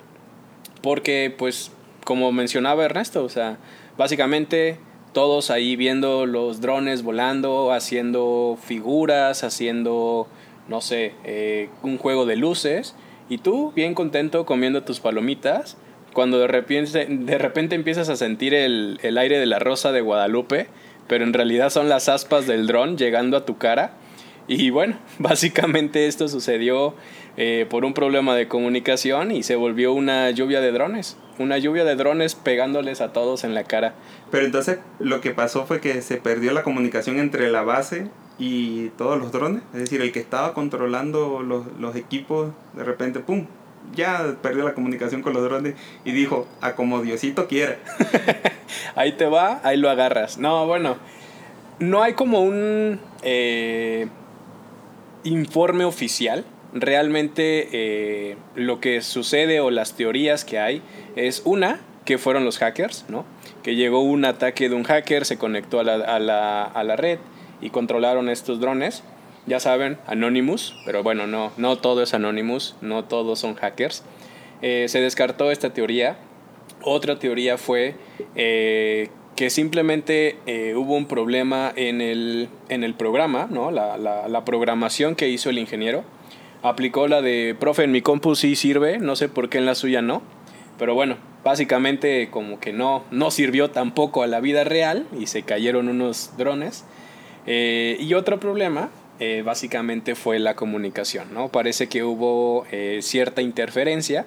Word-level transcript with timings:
Porque, 0.84 1.34
pues, 1.36 1.72
como 2.04 2.32
mencionaba 2.32 2.86
Ernesto, 2.86 3.24
o 3.24 3.30
sea, 3.30 3.58
básicamente 3.98 4.78
todos 5.14 5.50
ahí 5.50 5.76
viendo 5.76 6.28
los 6.28 6.62
drones 6.62 7.02
volando, 7.02 7.74
haciendo 7.74 8.56
figuras, 8.64 9.44
haciendo, 9.44 10.28
no 10.68 10.80
sé, 10.82 11.16
eh, 11.24 11.70
un 11.82 11.98
juego 11.98 12.28
de 12.28 12.36
luces, 12.36 12.94
y 13.30 13.40
tú 13.40 13.72
bien 13.76 13.96
contento 13.96 14.46
comiendo 14.46 14.84
tus 14.84 15.00
palomitas, 15.00 15.78
cuando 16.14 16.40
de 16.40 16.48
repente, 16.48 17.06
de 17.10 17.38
repente 17.38 17.76
empiezas 17.76 18.10
a 18.10 18.16
sentir 18.16 18.54
el, 18.54 19.00
el 19.04 19.18
aire 19.18 19.40
de 19.40 19.46
la 19.46 19.60
rosa 19.60 19.92
de 19.92 20.02
Guadalupe, 20.02 20.68
pero 21.08 21.24
en 21.24 21.34
realidad 21.34 21.70
son 21.70 21.90
las 21.90 22.10
aspas 22.10 22.48
del 22.48 22.68
dron 22.68 22.98
llegando 22.98 23.38
a 23.38 23.46
tu 23.46 23.58
cara. 23.58 23.94
Y 24.48 24.70
bueno, 24.70 24.98
básicamente 25.20 26.08
esto 26.08 26.28
sucedió 26.28 26.96
eh, 27.38 27.66
por 27.70 27.86
un 27.86 27.94
problema 27.94 28.36
de 28.36 28.48
comunicación 28.48 29.32
y 29.32 29.44
se 29.44 29.56
volvió 29.56 29.94
una 29.94 30.30
lluvia 30.32 30.62
de 30.62 30.72
drones. 30.72 31.18
Una 31.40 31.58
lluvia 31.58 31.86
de 31.86 31.96
drones 31.96 32.36
pegándoles 32.36 33.02
a 33.02 33.14
todos 33.14 33.44
en 33.44 33.54
la 33.54 33.64
cara. 33.64 33.96
Pero 34.30 34.46
entonces 34.46 34.80
lo 35.00 35.22
que 35.22 35.32
pasó 35.32 35.66
fue 35.66 35.80
que 35.80 36.02
se 36.02 36.18
perdió 36.18 36.52
la 36.52 36.64
comunicación 36.64 37.20
entre 37.20 37.50
la 37.50 37.62
base 37.62 38.10
y 38.38 38.90
todos 38.90 39.18
los 39.18 39.32
drones. 39.32 39.64
Es 39.74 39.80
decir, 39.80 40.02
el 40.02 40.12
que 40.12 40.20
estaba 40.20 40.54
controlando 40.54 41.42
los, 41.42 41.66
los 41.80 41.96
equipos, 41.96 42.52
de 42.74 42.84
repente, 42.84 43.22
¡pum! 43.22 43.48
Ya 43.96 44.36
perdió 44.42 44.64
la 44.64 44.74
comunicación 44.74 45.22
con 45.22 45.34
los 45.34 45.44
drones 45.44 45.76
y 46.06 46.12
dijo, 46.12 46.48
a 46.62 46.76
como 46.76 47.02
Diosito 47.02 47.48
quiera. 47.48 47.78
ahí 48.96 49.14
te 49.14 49.26
va, 49.26 49.60
ahí 49.64 49.78
lo 49.78 49.90
agarras. 49.90 50.38
No, 50.38 50.66
bueno, 50.66 50.98
no 51.80 52.02
hay 52.02 52.14
como 52.14 52.42
un 52.42 53.00
eh, 53.24 54.08
informe 55.24 55.84
oficial. 55.84 56.46
Realmente 56.74 57.68
eh, 57.74 58.38
lo 58.56 58.80
que 58.80 59.02
sucede 59.02 59.60
o 59.60 59.72
las 59.72 59.96
teorías 59.96 60.46
que 60.46 60.60
hay 60.60 60.82
es 61.16 61.42
una, 61.44 61.82
que 62.06 62.18
fueron 62.18 62.46
los 62.46 62.60
hackers, 62.60 63.06
¿no? 63.10 63.26
Que 63.62 63.76
llegó 63.76 64.02
un 64.02 64.26
ataque 64.26 64.70
de 64.70 64.76
un 64.76 64.84
hacker, 64.84 65.26
se 65.26 65.38
conectó 65.38 65.80
a 65.80 65.84
la, 65.84 65.96
a 65.96 66.20
la, 66.20 66.64
a 66.64 66.84
la 66.84 66.96
red 66.96 67.20
y 67.62 67.70
controlaron 67.70 68.30
estos 68.30 68.60
drones. 68.60 69.04
Ya 69.48 69.60
saben, 69.60 69.98
Anonymous, 70.06 70.76
pero 70.86 71.04
bueno, 71.04 71.26
no, 71.28 71.52
no 71.58 71.78
todo 71.78 72.04
es 72.04 72.14
Anonymous, 72.14 72.76
no 72.82 73.06
todos 73.06 73.40
son 73.40 73.56
hackers. 73.56 74.04
Eh, 74.62 74.86
se 74.88 75.02
descartó 75.02 75.52
esta 75.52 75.74
teoría. 75.74 76.18
Otra 76.84 77.18
teoría 77.18 77.58
fue 77.58 77.96
eh, 78.36 79.10
que 79.36 79.50
simplemente 79.50 80.38
eh, 80.46 80.76
hubo 80.76 80.96
un 80.96 81.06
problema 81.08 81.74
en 81.76 82.02
el, 82.02 82.50
en 82.70 82.84
el 82.84 82.94
programa, 82.94 83.48
¿no? 83.50 83.72
La, 83.72 83.98
la, 83.98 84.28
la, 84.28 84.46
programación 84.46 85.16
que 85.16 85.30
hizo 85.30 85.50
el 85.50 85.58
ingeniero. 85.58 86.04
Aplicó 86.64 87.08
la 87.08 87.24
de, 87.24 87.56
profe, 87.60 87.84
en 87.84 87.92
mi 87.92 88.02
compu 88.02 88.36
sí 88.36 88.56
sirve, 88.56 89.00
no 89.00 89.16
sé 89.16 89.30
por 89.30 89.50
qué 89.50 89.58
en 89.58 89.66
la 89.66 89.74
suya 89.74 90.04
no. 90.04 90.22
Pero 90.78 90.94
bueno, 90.94 91.18
básicamente 91.44 92.30
como 92.30 92.60
que 92.60 92.74
no, 92.74 93.04
no 93.12 93.32
sirvió 93.32 93.72
tampoco 93.72 94.24
a 94.24 94.28
la 94.28 94.40
vida 94.40 94.64
real 94.64 95.08
y 95.20 95.28
se 95.28 95.44
cayeron 95.44 95.90
unos 95.90 96.38
drones. 96.38 96.86
Eh, 97.48 97.98
y 98.00 98.14
otro 98.14 98.40
problema 98.40 98.90
eh, 99.24 99.44
básicamente 99.44 100.16
fue 100.16 100.40
la 100.40 100.56
comunicación, 100.56 101.32
¿no? 101.32 101.50
Parece 101.50 101.88
que 101.88 102.04
hubo 102.04 102.66
eh, 102.72 103.02
cierta 103.04 103.44
interferencia 103.44 104.26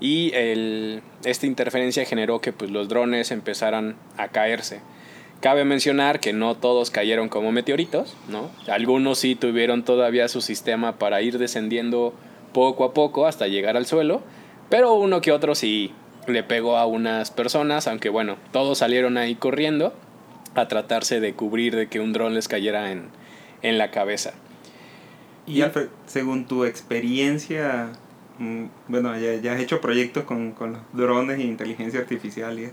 y 0.00 0.32
el, 0.34 1.00
esta 1.24 1.46
interferencia 1.46 2.04
generó 2.04 2.42
que 2.42 2.52
pues, 2.52 2.70
los 2.70 2.90
drones 2.90 3.30
empezaran 3.30 3.96
a 4.18 4.28
caerse. 4.28 4.80
Cabe 5.40 5.64
mencionar 5.64 6.20
que 6.20 6.34
no 6.34 6.58
todos 6.58 6.90
cayeron 6.90 7.30
como 7.30 7.52
meteoritos, 7.52 8.18
¿no? 8.28 8.50
Algunos 8.68 9.18
sí 9.20 9.34
tuvieron 9.34 9.82
todavía 9.82 10.28
su 10.28 10.42
sistema 10.42 10.98
para 10.98 11.22
ir 11.22 11.38
descendiendo 11.38 12.12
poco 12.52 12.84
a 12.84 12.92
poco 12.92 13.26
hasta 13.26 13.46
llegar 13.46 13.78
al 13.78 13.86
suelo, 13.86 14.20
pero 14.68 14.92
uno 14.92 15.22
que 15.22 15.32
otro 15.32 15.54
sí 15.54 15.90
le 16.26 16.42
pegó 16.42 16.76
a 16.76 16.84
unas 16.84 17.30
personas, 17.30 17.88
aunque 17.88 18.10
bueno, 18.10 18.36
todos 18.52 18.76
salieron 18.76 19.16
ahí 19.16 19.36
corriendo 19.36 19.94
a 20.54 20.68
tratarse 20.68 21.20
de 21.20 21.32
cubrir 21.32 21.74
de 21.74 21.88
que 21.88 22.00
un 22.00 22.12
dron 22.12 22.34
les 22.34 22.46
cayera 22.46 22.92
en, 22.92 23.08
en 23.64 23.78
la 23.78 23.90
cabeza. 23.90 24.34
Y 25.46 25.62
Alfred, 25.62 25.88
según 26.06 26.46
tu 26.46 26.64
experiencia, 26.64 27.90
mm, 28.38 28.66
bueno, 28.88 29.18
ya, 29.18 29.34
ya 29.34 29.54
has 29.54 29.60
hecho 29.60 29.80
proyectos 29.80 30.24
con, 30.24 30.52
con, 30.52 30.74
los 30.74 30.82
drones 30.92 31.38
e 31.40 31.42
inteligencia 31.42 32.00
artificial 32.00 32.58
y 32.60 32.70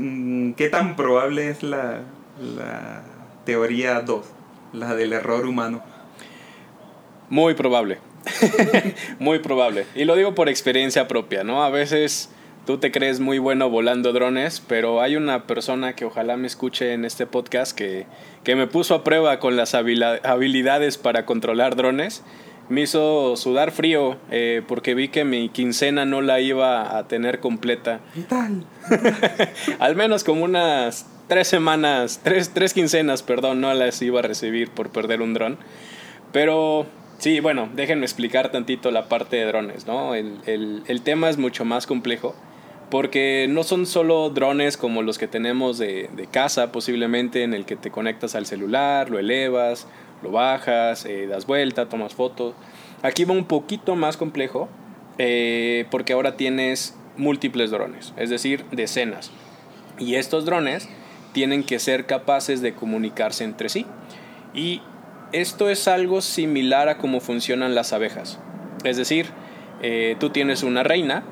mm, 0.00 0.52
¿qué 0.52 0.68
tan 0.68 0.96
probable 0.96 1.48
es 1.48 1.62
la, 1.62 2.02
la 2.38 3.02
teoría 3.44 4.00
2, 4.00 4.26
la 4.74 4.94
del 4.94 5.12
error 5.12 5.46
humano? 5.46 5.82
Muy 7.30 7.54
probable. 7.54 7.98
muy 9.18 9.38
probable. 9.38 9.86
Y 9.94 10.04
lo 10.04 10.16
digo 10.16 10.34
por 10.34 10.48
experiencia 10.48 11.08
propia, 11.08 11.44
¿no? 11.44 11.64
A 11.64 11.70
veces 11.70 12.30
tú 12.66 12.78
te 12.78 12.92
crees 12.92 13.20
muy 13.20 13.38
bueno 13.38 13.68
volando 13.70 14.12
drones, 14.12 14.62
pero 14.66 15.00
hay 15.00 15.16
una 15.16 15.46
persona 15.46 15.94
que 15.94 16.04
ojalá 16.04 16.36
me 16.36 16.46
escuche 16.46 16.92
en 16.92 17.04
este 17.04 17.26
podcast 17.26 17.76
que, 17.76 18.06
que 18.44 18.54
me 18.56 18.66
puso 18.66 18.94
a 18.94 19.04
prueba 19.04 19.38
con 19.38 19.56
las 19.56 19.74
habilidades 19.74 20.98
para 20.98 21.26
controlar 21.26 21.76
drones. 21.76 22.22
Me 22.68 22.82
hizo 22.82 23.36
sudar 23.36 23.72
frío 23.72 24.16
eh, 24.30 24.62
porque 24.66 24.94
vi 24.94 25.08
que 25.08 25.24
mi 25.24 25.48
quincena 25.48 26.04
no 26.04 26.20
la 26.20 26.40
iba 26.40 26.96
a 26.96 27.08
tener 27.08 27.40
completa. 27.40 28.00
¿Qué 28.14 28.22
tal? 28.22 28.64
Al 29.80 29.96
menos 29.96 30.22
como 30.24 30.44
unas 30.44 31.06
tres 31.26 31.48
semanas, 31.48 32.20
tres, 32.22 32.52
tres 32.54 32.72
quincenas, 32.72 33.22
perdón, 33.22 33.60
no 33.60 33.74
las 33.74 34.00
iba 34.00 34.20
a 34.20 34.22
recibir 34.22 34.70
por 34.70 34.90
perder 34.90 35.22
un 35.22 35.34
dron. 35.34 35.58
Pero 36.32 36.86
Sí, 37.18 37.38
bueno, 37.38 37.68
déjenme 37.72 38.04
explicar 38.04 38.50
tantito 38.50 38.90
la 38.90 39.08
parte 39.08 39.36
de 39.36 39.44
drones, 39.44 39.86
¿no? 39.86 40.16
El, 40.16 40.38
el, 40.46 40.82
el, 40.88 41.02
tema 41.02 41.30
es 41.30 41.38
mucho 41.38 41.64
más 41.64 41.86
complejo 41.86 42.34
porque 42.92 43.46
no 43.48 43.62
son 43.62 43.86
solo 43.86 44.28
drones 44.28 44.76
como 44.76 45.00
los 45.00 45.16
que 45.16 45.26
tenemos 45.26 45.78
de, 45.78 46.28
casa, 46.30 46.72
posiblemente 46.72 47.42
en 47.42 47.54
el 47.54 47.64
que 47.64 47.74
te 47.74 47.90
conectas 47.90 48.34
al 48.34 48.44
celular, 48.44 49.08
lo 49.08 49.18
elevas, 49.18 49.86
lo 50.22 50.30
bajas, 50.30 51.06
eh, 51.06 51.26
das 51.26 51.46
vuelta, 51.46 51.88
tomas 51.88 52.12
fotos. 52.12 52.54
Aquí 53.00 53.24
va 53.24 53.32
un 53.32 53.46
poquito 53.46 53.96
más 53.96 54.18
complejo 54.18 54.68
eh, 55.16 55.86
porque 55.90 56.12
ahora 56.12 56.36
tienes 56.36 56.94
múltiples 57.16 57.70
drones, 57.70 58.12
es 58.18 58.28
decir, 58.28 58.66
decenas. 58.72 59.30
Y 59.98 60.16
estos 60.16 60.44
drones 60.44 60.86
tienen 61.32 61.64
que 61.64 61.78
ser 61.78 62.04
capaces 62.04 62.60
de 62.60 62.74
comunicarse 62.74 63.44
entre 63.44 63.70
sí. 63.70 63.86
Y 64.52 64.82
esto 65.32 65.70
es 65.70 65.88
algo 65.88 66.20
similar 66.20 66.90
a 66.90 66.98
cómo 66.98 67.20
funcionan 67.20 67.74
las 67.74 67.94
abejas. 67.94 68.38
Es 68.84 68.98
decir, 68.98 69.28
eh, 69.80 70.14
tú 70.20 70.28
tienes 70.28 70.62
una 70.62 70.82
reina, 70.82 71.24